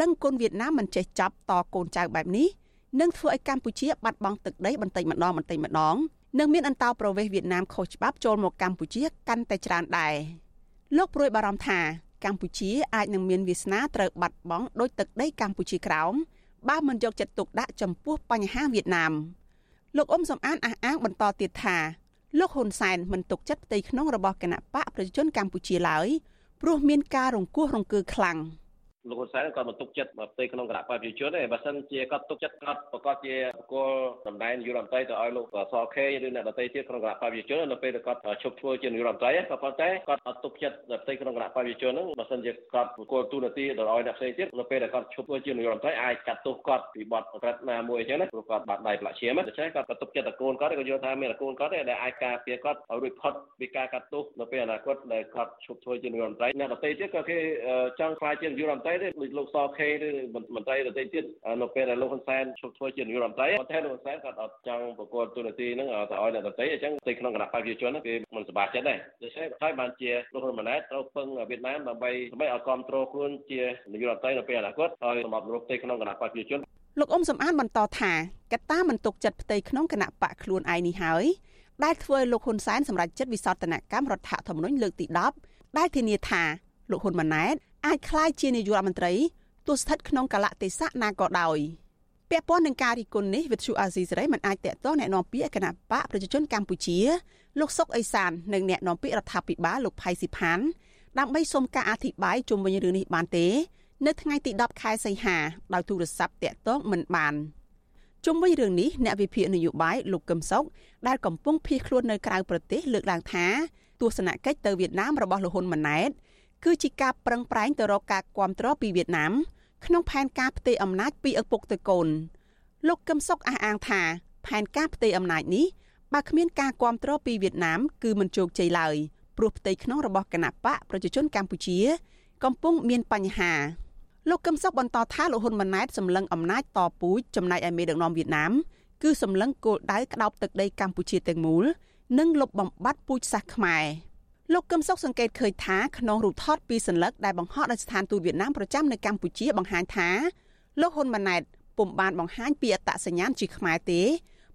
[0.00, 2.48] ដឹងគុណវៀតណាមមិនចេះចាប់តកូនចៅបែបនេះ
[3.00, 5.96] នឹងធ្វើឲ្យកម្ពុជាបាត់បង់ទឹកដីបន្តិចម្ដងបន្តិចម្ដង
[6.38, 10.14] និងមានអន្តោប្រវេសន៍វៀតណាមខុសច្បាប់ចូលមកកម្ពុជាកាន់តែច្រើនដែរ
[10.96, 11.78] លោកព្រួយបារម្ភថា
[12.24, 16.14] កម្ពុជាអាចនឹងមានវាសនាត្រូវបាត់បង់ដោយទឹកដីកម្ពុជាក្រោម
[16.68, 19.12] បើមិនយកចិត្តទុកដាក់ចំពោះបញ្ហាវៀតណាម
[19.96, 21.76] លោកអ៊ុំសំអានអះអាងបន្តទៀតថា
[22.38, 26.08] លោកហ៊ុនសែនមិនទុកចិត្តផ្ទៃក្នុងរបស់គណៈបកប្រជាជនកម្ពុជាឡើយ
[26.62, 28.38] ព្រោះមានការរង្គោះរង្គើខ្លាំង។
[29.08, 33.90] លោកហ៊ុនសែនគាត់មិនទុកចិត្តមកផ្ទៃក្នុងគណៈបព្វជិជនទេបើសិនជាគាត់ទុកចិត្តគាត់ប្រកាសជាបកល
[34.26, 57.38] តំណែងនាយករដ្ឋមន្ត្រីទៅឲ្យលោកសខេឬអ្នកដទៃទៀតក្នុងគណៈបព្វជិជននៅពេលដែលគាត់ឈប់ធ្វើជានាយករដ្ឋមន្ត្រីក៏ប៉ុន្តែគាត់អត់ទុកចិត្តផ្ទៃក្នុងគណៈបព្វជិជនហ្នឹងបើសិនជាគាត់បកលទូនាទីទៅឲ្យអ្នកផ្សេងទៀតនៅពេលដែលគាត់ឈប់ធ្វើជានាយករដ្ឋមន្ត្រីអាចកាត់ទោសគាត់ពីបទក្រិតណាមួយអញ្ចឹងណាព្រោះគាត់បាត់ដៃប្រឡាក់ឈាមដូច្នេះគាត់ក៏ទុកចិត្តតកូនគាត់ក៏យល់ថាមានកូនគាត់ដែលអាចការពារគាត់ឲ្យរួចផុតពីការកាត់ទោសនៅពេលអនាគតដែលគាត់ឈប់ធ្វើជានាយករដ្ឋមន្ត្រីអ្នកដទៃទៀតក៏គេ
[58.00, 60.10] ចង់ខ្លាចជានាយករដ្ឋមន្ត្រីទេដូចលោកសខេឬ
[60.54, 61.24] មន្ត្រីដទៃទៀត
[61.62, 73.60] នៅពេលដែលលោកហ៊ុនសែនឈប់ធ្វើជានាយករដ្ឋមន្ត្រីប៉ុន្តែលោកហ៊ុនសែនគាត់អត់ចង់ប្រកួតទូនាទីហ្នឹងទៅឲ្យអ្នកដទៃអញ្ចឹងទីក្នុងគណៈបព្វជិជនហ្នឹងគេមិនសប្បាយចិត្តដែរដូច្នេះហើយបានជាលោកហ៊ុនម៉ាណែតត្រូវពឹងវៀតណាមដើម្បីដើម្បីឲ្យគ្រប់គ្រងខ្លួនជា
[73.92, 76.60] នាយករដ្ឋមន្ត្រីនៅពេលអនាគតហើយសម្រាប់រដ្ឋទីក្នុងគណៈបព្វជិជន
[77.00, 78.12] លោកអ៊ុំសំអានបន្តថា
[78.52, 81.24] កត្តាមិនទុកចិត្តផ្ទៃក្នុងគណៈបកខ្លួនឯងនេះហើយ
[81.84, 85.06] ដែលធ្វើឲ្យលោកហ៊ុនសែនសម្រេចចិត្តវិសោធនកម្មរដ្ឋធម្មនុញ្ញលើកទី
[85.40, 86.42] 10ដែលធានាថា
[86.90, 87.54] លោកហ៊ុនម៉ាណែត
[87.85, 89.13] អាចក្លាយជានាយករដ្ឋមន្ត្រី
[89.67, 91.57] ទោះស្ថិតក្នុងកលៈទេសៈណាក៏ដោយ
[92.29, 96.99] ពាក់ព័ន្ធនឹងការរីគុណនេះវិទ្យុអាស៊ីសេរីមិនអាចតកតងแนะនាំពាក្យគណៈបកប្រជាជនកម្ពុជា
[97.59, 100.59] លោកសុកអេសាននិងแนะនាំពាក្យរដ្ឋាភិបាលលោកផៃស៊ីផាន
[101.19, 103.47] ដើម្បីសុំការអធិប្បាយជុំវិញរឿងនេះបានទេ
[104.05, 105.37] នៅថ្ងៃទី10ខែសីហា
[105.73, 107.33] ដោយទូរស័ព្ទតាក់ទងមិនបាន
[108.25, 110.65] ជុំវិញរឿងនេះអ្នកវិភាគនយោបាយលោកកឹមសុខ
[111.07, 113.45] ដែលកំពុងភៀសខ្លួននៅក្រៅប្រទេសលើកឡើងថា
[114.01, 116.09] ទស្សនកិច្ចទៅវៀតណាមរបស់លោកហ៊ុនម៉ាណែត
[116.64, 119.32] គឺជាការប្រឹងប្រែងទៅរកការគាំទ្រពីវៀតណាម
[119.86, 122.08] ក្នុងផែនការផ្ទេរអំណាចពីឪពុកទៅកូន
[122.88, 124.00] លោកកឹមសុខអះអាងថា
[124.46, 125.66] ផែនការផ្ទេរអំណាចនេះ
[126.12, 128.96] បើគ្មានការគាំទ្រពីវៀតណាមគឺមិនជោគជ័យឡើយ
[129.36, 131.78] ព្រោះផ្ទៃក្នុងរបស់គណៈបកប្រជាជនកម្ពុជា
[132.44, 133.52] កំពុងមានបញ្ហា
[134.30, 138.52] លោកកឹមសុខបន្តថាលោកហ៊ុនម៉ាណែតសម្លឹងអំណាចតពូជចំណែកឯមេដឹកនាំវៀតណាម
[139.02, 141.64] គឺសម្លឹងគោលដៅក្តោបទឹកដីកម្ពុជាទាំងមូល
[142.18, 143.84] និងលុបបំបាត់ពូជសាសន៍ខ្មែរ
[144.52, 150.08] លោកកឹមសុខសង្កេតឃើញថាក្នុងរូបថតពីសញ្ញលឹកដែលបង្ហោះដោយស្ថានទូតវៀតណាមប្រចាំនៅកម្ពុជាបង្ហាញថា
[150.80, 151.42] លោកហ៊ុនម៉ាណែត
[151.78, 154.00] ពុំបានបង្ហាញពីអត្តសញ្ញាណជាខ្មែរទេ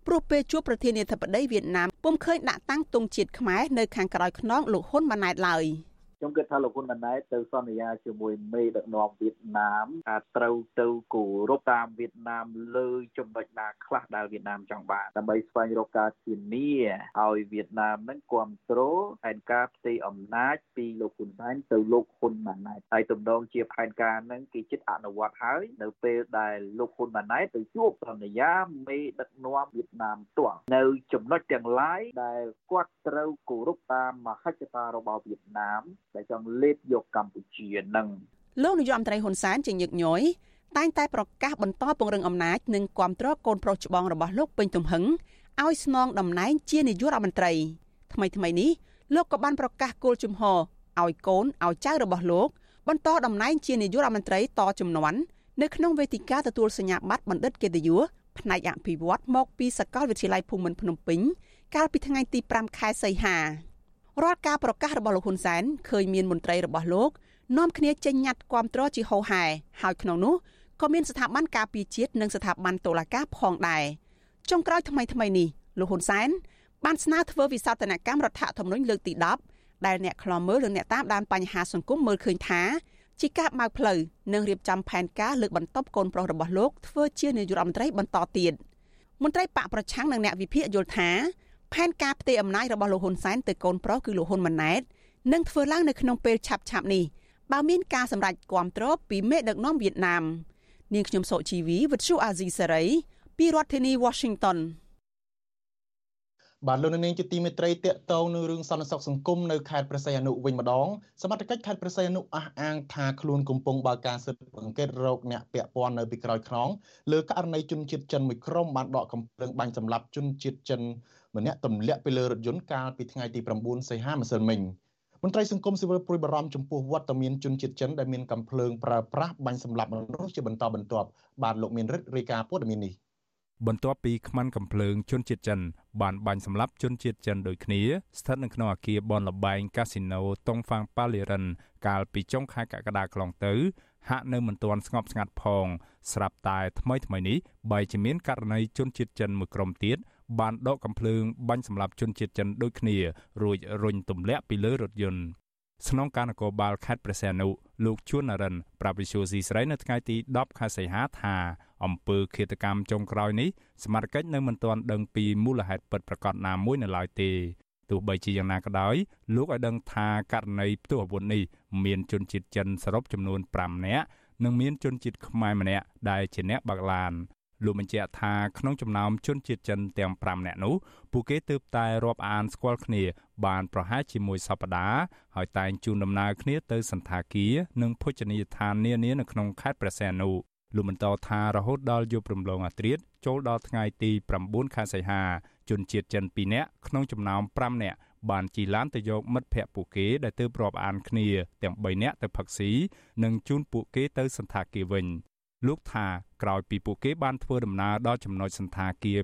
[0.06, 5.65] ព្រោះពេលជួបប្រធានាធិបតីវៀតណាមពុំឃើញដាក់តាំងទង់ជាតិខ្មែរនៅខាងក្រោយខ្នងលោកហ៊ុនម៉ាណែតឡើយ។
[6.21, 16.71] ខ្ញុំគិតថាលោកហ៊ុនម៉ាណែតទៅសន្យាជាមួយមេដឹកនាំវៀតណាមថាត្រូវទៅគោរពតាមវៀតណាមលើចំណុចណាខ្លះដែលវៀតណាមចង់បានដើម្បីស្វែងរកការធានា
[17.19, 28.53] ឲ្យវៀតណាមនឹងគ្រប់គ្រងផែនការផ្ទៃអំណាចពីលោកហ៊ុនសែនទៅលោកហ៊ុនម៉ាណែតហើយទំនងជាផែនការនឹងគេចិត្តអនុវត្តហើយនៅពេលដែលលោកហ៊ុនម៉ាណែតទៅជួបសន្យា
[28.88, 35.84] មេដឹកនាំវៀតណាមផ្ទាល់នៅចំណុចទាំងឡាយដែលគាត់ត្រូវគោរពតាមមហិច្ឆតារបស់វៀតណាម
[36.15, 38.08] ដែលចង់លេបយកកម្ពុជានឹង
[38.63, 40.22] លោកនាយរដ្ឋមន្ត្រីហ៊ុនសែនជាញឹកញយ
[40.78, 45.04] តែងតែប្រកាសបន្តពង្រឹងអំណាចនិងគ្រប់គ្រងកូនប្រុសច្បងរបស់លោកពេញទំហឹង
[45.62, 47.52] ឲ្យស្នងតំណែងជានាយករដ្ឋមន្ត្រី
[48.13, 48.69] ថ្មីថ្មីនេះ
[49.15, 50.58] លោកក៏បានប្រកាសគោលជំហរ
[51.02, 52.50] ឲ្យកូនឲ្យចៅរបស់លោក
[52.88, 55.19] បន្តតំណែងជានាយករដ្ឋមន្ត្រីតជំនាន់
[55.62, 58.02] នៅក្នុងវេទិកាទទួលសញ្ញាបត្របណ្ឌិតកិត្តិយស
[58.38, 61.19] ផ្នែកអភិវឌ្ឍមកពីសាកលវិទ្យាល័យភូមិន្ទភ្នំពេញ
[61.76, 63.38] កាលពីថ្ងៃទី5ខែសីហា
[64.23, 67.10] រាល់ការប្រកាសរបស់លោកហ៊ុនសែនឃើញមានមន្ត្រីរបស់លោក
[67.58, 69.43] នាំគ្នាចេញញត្តិគាំទ្រជាហោហែ
[69.82, 70.36] ហើយក្នុងនោះ
[70.82, 73.84] ក៏មានស្ថាប័នការពារជាតិនិងស្ថាប័នតុលាការផងដែរ
[74.49, 75.47] ចុងក្រោយថ្មីថ្មីនេះ
[75.79, 76.29] លោកហ៊ុនសែន
[76.86, 79.13] បានស្នើធ្វើវិសោធនកម្មរដ្ឋធម្មនុញ្ញលើកទី
[79.49, 82.62] 10ដែលអ្នកខ្លំមើលនិងអ្នកតាមដានបញ្ហាសង្គមមើលឃើញថា
[83.21, 83.97] ជាការបើកផ្លូវ
[84.34, 88.53] និងរៀបចំផែនការលើកបន្ទប់កូនប្រុសរបស់លោកធ្វើជានាយករដ្ឋមន្ត្រីបន្តទៀត
[89.23, 91.10] មន្ត្រីបកប្រឆាំងនិងអ្នកវិភាគយល់ថា
[91.73, 94.82] ផែនការផ្ទេរអំណាចរបស់លោកហ៊ុនសែនទៅកូនប្រុសគឺលោកហ៊ុនម៉ាណែត
[95.34, 97.03] នឹងធ្វើឡើងនៅក្នុងពេលឆាប់ៗនេះ
[97.51, 100.23] បើមានការសម្រេចគាំទ្រពីមេដឹកនាំវៀតណាម
[100.93, 102.84] នាងខ្ញុំសុជីវីវិទ្យុអាស៊ីសេរី
[103.38, 104.58] ពីរដ្ឋធានី Washington
[106.67, 110.88] បាទលោកនាងជាទីមេត្រីតកតងនឹងរឿងសន្តិសុខសង្គមនៅខេត្តព្រះសីហនុវិញម្ដង
[111.21, 116.69] សមត្ថកិច្ចខេត្តព្រះសីហនុអះអាងថាខ្លួនកំពុងបើកការស៊ើបអង្កេតរោគអ្នកពាក់ព័ន្ធនៅពីក្រោយខ្នង
[117.12, 120.82] លើករណីជនជាតិចិនមួយក្រុមបានដកកំភ្លើងបាញ់សម្លាប់ជនជាតិចិន
[121.38, 124.60] ម្នាក់ទម្លាក់ពីលើរថយន្តកាលពីថ្ងៃទី9សីហាម្សិលមិញ
[125.24, 131.08] មន្ត្រីសង្គមស៊ីវិលព្រួយបារម្ភចំពោះវត្តមានជនជាតិចិនដែលមានកំភ្លើងប្រើប្រាស់បាញ់សម្លាប់មនុស្សជាបន្តបន្ទាប់
[131.44, 132.94] បាទលោកមានរិទ្ធរាយការណ៍ព័ត៌មាននេះ
[133.68, 135.60] បន្ទាប់ពីខ្មាន់កំភ្លើងជនជាតិចិន
[136.02, 137.82] បានបាញ់សម្លាប់ជនជាតិចិនដូចគ្នា
[138.20, 141.46] ស្ថិតនៅក្នុងអគារបនលបែងកាស៊ីណូតុងហ្វាងប៉ាលីរិន
[141.88, 143.54] កាលពីចុងខែកក្កដាកន្លងទៅ
[144.10, 145.68] ហាក់នៅមិនទាន់ស្ងប់ស្ងាត់ផង
[146.12, 147.38] ស្រាប់តែថ្មីថ្មីនេះ
[147.72, 149.98] បែរជាមានករណីជនជាតិចិនមួយក្រុមទៀត
[150.39, 152.98] បានដកកំភ្លើងបាញ់សម្លាប់ជនជាតិចិនដូចគ្នា
[153.42, 155.24] រួចរុញទម្លាក់ពីលើរថយន្ត
[155.88, 157.48] ស្នងការនគរបាលខេត្តព្រះសីហនុ
[157.86, 161.36] លោកជួននរិនប្រាប់វិសុយស៊ីស្រីនៅថ្ងៃទី10ខែសីហាថា
[161.84, 163.50] អំពើឃាតកម្មចុងក្រោយនេះ
[163.84, 167.32] សមាជិកនៅមិនទាន់ដឹងពីមូលហេតុពិតប្រាកដណាមួយនៅឡើយទេ
[167.89, 168.96] ទោះបីជាយ៉ាងណាក៏ដោយ
[169.36, 171.44] លោកឲ្យដឹងថាករណីផ្ទុះអាវុធនេះ
[171.84, 174.06] មានជនជាតិចិនសរុបចំនួន5នាក់
[174.44, 177.13] និងមានជនជាតិខ្មែរម្នាក់ដែលជាអ្នកបើកឡាន
[177.65, 180.76] លោកបញ្ជាក់ថាក្នុងចំណោមជនជាតិចិនទាំង5នាក់នោះ
[181.12, 183.04] ពួកគេទើបតែរាប់អានស្គាល់គ្នា
[183.45, 185.02] បានប្រហែលជាមួយសប្តាហ៍
[185.36, 190.32] ហើយតែងជូនដំណើរគ្នាទៅសន្តាគារនិងភោជនីយដ្ឋាននានានៅក្នុងខេត្តព្រះសីហនុ
[190.76, 194.12] លោកបន្តថារហូតដល់យប់រំលងអាត្រាតចូលដល់ថ្ងៃទី
[194.43, 195.22] 9ខែសីហា
[195.69, 197.98] ជនជាតិចិន2នាក់ក្នុងចំណោម5នាក់
[198.30, 201.28] បានជិះឡានទៅយកមិត្តភ័ក្តិពួកគេដែលទើបរាប់អានគ្នា
[201.63, 202.72] ទាំង3នាក់ទៅផឹកស៊ី
[203.24, 205.06] និងជូនពួកគេទៅសន្តាគារវិញ
[205.67, 206.08] លោកថា
[206.43, 209.19] ក្រោយពីពួកគេបានធ្វើដំណើរដល់ចំណុចសន្តាគារ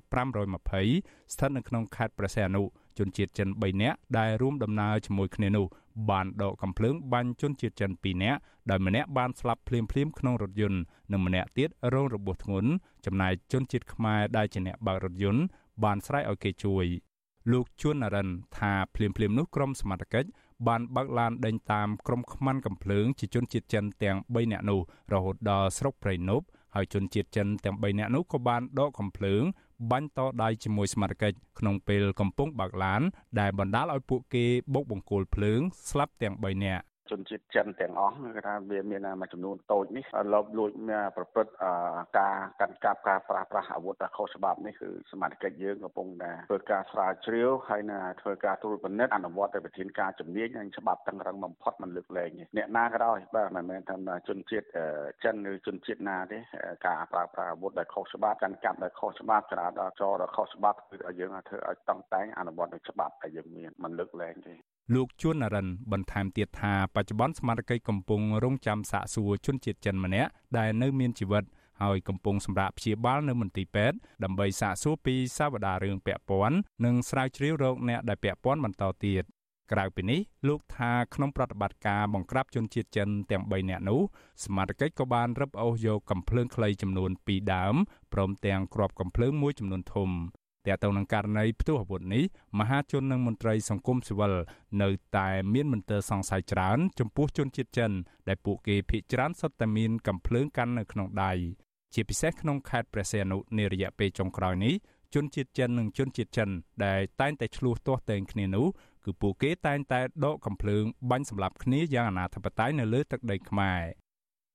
[0.66, 2.64] 520ស្ថិតនៅក្នុងខេត្តព្រះសីហនុ
[2.98, 5.66] ជនជាតិចិន3នាក់ដែលរួមដំណើរជាមួយគ្នានោះ
[6.10, 10.80] បានដកកំភ្លើងបាញ់ជនជាតិចិន2នាក់ដោយម្នាក់បានស្លាប់ភ្លាមៗក្នុងរថយន្ត
[11.12, 12.70] និងម្នាក់ទៀតរងរបួសធ្ងន់
[13.06, 15.44] ចំណែកជនជាតិខ្មែរដែលជាអ្នកបើករថយន្ត
[15.84, 16.86] បានស្រែកឲ្យគេជួយ
[17.52, 20.30] លោកជួននរិនថាភ្លាមៗនោះក្រុមសមត្ថកិច្ច
[20.68, 24.80] បានបើកឡានដេញតាមក្រុមខ្មាន់កំភ្លើងជាជនជាតិចិនទាំង3នាក់នោះ
[25.14, 29.44] រហូតដល់ស្រុកព្រៃនប់ហើយជនជាតិចិនទាំង3នាក់នោះក៏បានដកកំភ្លើង
[29.92, 33.02] បាញ់តដៃជាមួយស្មារតីក្នុងពេលកំពុងបើកឡាន
[33.40, 41.54] ដែលបណ្ដាលឲ្យពួកគេបុកបង្គោលភ្លើងស្លាប់ទាំង3នាក់ ជនជាតិចិនទាំងអស់គឺថាវាមានមួយចំនួនតូចនេះលបលួចមានប្រព្រឹត្ត
[42.18, 53.96] ការកាន់កាប់ការប្រាស្រ័យអាវុធខុសច្បាប់នេះគឺសមាជិកយើងកំពុងតែធ្វើការស្រាវជ្រាវហើយនឹងធ្វើការត្រួតពិនិត្យអនុវត្តទៅវិធានការជំនាញនិងច្បាប់តឹងរឹងបំផុតមិនលើកលែងទេអ្នកណាក៏ដោយបាទមិនមែនថា
[54.28, 54.68] ជនជាតិ
[55.24, 56.38] ចិនឬជនជាតិណាទេ
[56.88, 59.68] ការប្រើប្រាស់អាវុធដែលខុសច្បាប់កាន់កាប់ដែលខុសច្បាប់ចរា
[60.00, 64.56] ចរណ៍ដែលខុសច្បាប់គឺឲ្យយើងធ្វើឲ្យតង់តែងអនុវត្តនៅច្បាប់ដែលយើងមានមិនលើកលែងទេ
[64.94, 71.44] លោកជួននរិនបន្ថែមទៀតថាបច្ចុប្បន្នស្មារតីកំពុងរងចាំសាកសួរជនជាតិចិនម្នាក់ដែលនៅមានជីវិត
[71.82, 79.24] ហើយកំពុងសម្រាប់ព្យាបាលនៅមន្ទីរពេទ្យដើម្បីសាកសួរពីសាវតារឿងពាក់ព័ន្ធនិងស្រាវជ្រាវរោគអ្នកដែលពាក់ព័ន្ធបន្តទៀត
[79.72, 84.02] ក្រៅពីនេះលោកថាក្នុងប្រតិបត្តិការបង្ក្រាបជនជាតិចិនទាំង3នាក់នោះ
[84.44, 87.76] សមាជិកក៏បានរឹបអូសយកកំភ្លើងខ្លីចំនួន2ដើម
[88.14, 90.10] ព្រមទាំងគ្រាប់កំភ្លើងមួយចំនួនធំ
[90.68, 92.24] តែទៅនឹងករណីផ្ទុះអាវុធនេះ
[92.60, 94.34] មហាជននិងមន្ត្រីសង្គមស៊ីវិល
[94.82, 97.92] នៅតែមានមន្ទិលសង្ស័យច្រើន ចំពោះជនជាតិចិន
[98.28, 101.32] ដែលពួកគេភ័យច្រើនសុទ្ធតែមានកំភ្លើងកាន់នៅក្នុងដៃ
[101.94, 104.74] ជាពិសេសក្នុងខេត្តព្រះសីហនុនារយៈពេលចុងក្រោយនេះ
[105.16, 106.50] ជនជាតិចិននិងជនជាតិចិន
[106.86, 108.68] ដែលតែងតែឆ្លោះទាស់តែងគ្នានោះ
[109.06, 113.82] គឺពួកគេតែងតែដកកំភ្លើងបាញ់សម្លាប់គ្នាយ៉ាងអនាធបត័យនៅលើទឹកដីខ្មែរ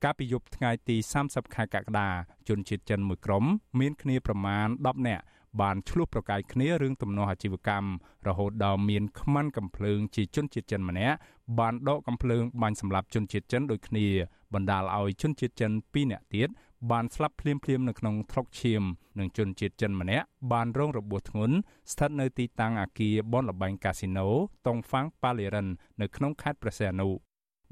[0.05, 0.97] កាលពីយប់ថ្ងៃទី
[1.27, 2.09] 30ខែកក្កដា
[2.49, 3.45] ជនជាតិចិនមួយក្រុម
[3.81, 5.25] មានគ្នាប្រមាណ10នាក់
[5.61, 7.89] បានឆ្លោះប្រកែកគ្នារឿងទំនាស់អាជីវកម្ម
[8.29, 11.17] រហូតដល់មានខ្មាន់កំភ្លើងជាជនជាតិចិនម្នាក់
[11.59, 14.07] បានដកកំភ្លើងបាញ់សម្លាប់ជនជាតិចិនដូចគ្នា
[14.55, 16.49] បណ្ដាលឲ្យជនជាតិចិន2នាក់ទៀត
[16.91, 18.83] បានស្លាប់ភ្លាមៗនៅក្នុងថ្លុកឈាម
[19.19, 21.57] និងជនជាតិចិនម្នាក់បានរងរបួសធ្ងន់
[21.93, 24.27] ស្ថិតនៅទីតាំងអគារបនលបែងកាស៊ីណូ
[24.67, 25.69] តុងហ្វាំងប៉ាលីរិន
[26.01, 27.09] នៅក្នុងខេត្តព្រះសីហនុ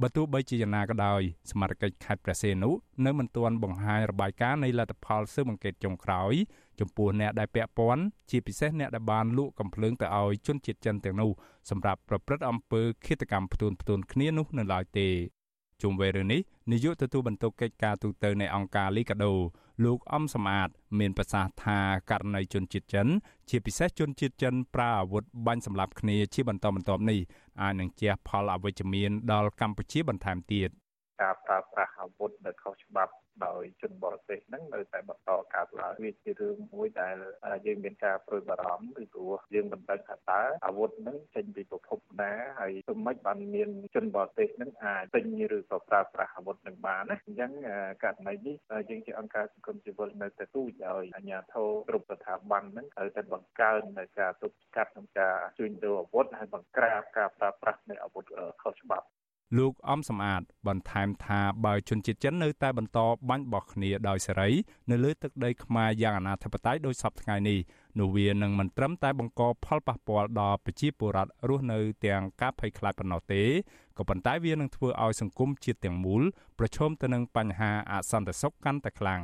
[0.02, 2.70] បើទោះបីជាយ៉ាងណាក៏ដោយសមាជិកខេត្តព្រះសីហនុ
[3.06, 6.32] នៅមិនទាន់បង្ហាញរបាយការណ៍នៃលទ្ធផលស៊ើបអង្កេតចុងក្រោយ
[6.80, 11.30] ចំពោះអ្នកដែលពាក់ព័ន្ធជាពិសេសអ្នកដែលបានលក់កំភ្លើងទៅឲ្យជនជាតិចិនទាំងនោះ
[11.70, 15.08] សម្រាប់ប្រព្រឹត្តអំពើឃាតកម្មផ្ទួនផ្ទួនគ្នានោះនៅឡើយទេ
[15.82, 16.40] ជុំវិញរឿងនេះ
[16.72, 19.32] នាយកទទួលបន្ទុកកិច្ចការទូតនៃអង្គការលីកាដូ
[19.84, 21.78] លោកអំសំអាត មានប្រសាសន៍ថា
[22.10, 23.06] ករណីជនជាតិចិន
[23.50, 27.18] ជាពិសេសជនជាតិចិនប្រើអាវុធបាញ់សម្លាប់គ្នាជាបន្តបន្ទាប់នេះ
[27.62, 30.70] អាចនឹងជះផលអវិជ្ជមានដល់កម្ពុជាបន្ថែមទៀត
[31.22, 33.14] ការប្រើប្រាស់អាវុធដែលខុសច្បាប់
[33.46, 37.16] ដោយជនបរទេសហ្នឹងនៅតែបន្តកើតឡើងវាជារឿងមួយដែល
[37.66, 45.26] យើងមានការព្រួយបារម្ភពីព្រោះយើងមិនដឹងថាតើអាវុធហ្នឹងចេញពីប្រភពណាហើយទោះមិនបានមានជនបរទេសហ្នឹងអាចទិញ
[45.56, 47.52] ឬក៏ប្រើប្រាស់អាវុធនឹងបានណាអញ្ចឹង
[48.04, 48.56] ករណីនេះ
[48.88, 58.24] យើងជាអង្គការសង្គមស៊ីវិលនៅតែទូចឲ្យអាជ្ញាធរគ្រប់ស្ថាប័នហ្នឹងត្រូវតែបង្កើននៅការទប់ស្កាត់ក្នុងការជួញដូរអាវុធហើយបង្ក្រាបការប្រើប្រាស់នៃអាវុធ
[58.62, 59.06] ខុសច្បាប់
[59.56, 64.50] លោកអំសំអាតបន្ថែមថាបើជនជាតិចិននៅតែបន្តបាញ់បោះគ្នាដោយសេរី
[64.90, 67.58] នៅលើទឹកដីខ្មែរយ៉ាងអនាធិបតេយ្យដោយសពថ្ងៃនេះ
[67.98, 73.42] នោះវានឹងមិនត្រឹមតែបង្កផលប៉ះពាល់ដល់ប្រជាពលរដ្ឋរស់នៅទាំងការភ័យខ្លាចប៉ុណ្ណោះទេ
[73.98, 76.22] ក៏ប៉ុន្តែវានឹងធ្វើឲ្យសង្គមជាតិទាំងមូល
[76.58, 79.22] ប្រឈមទៅនឹងបញ្ហាអសន្តិសុខកាន់តែខ្លាំង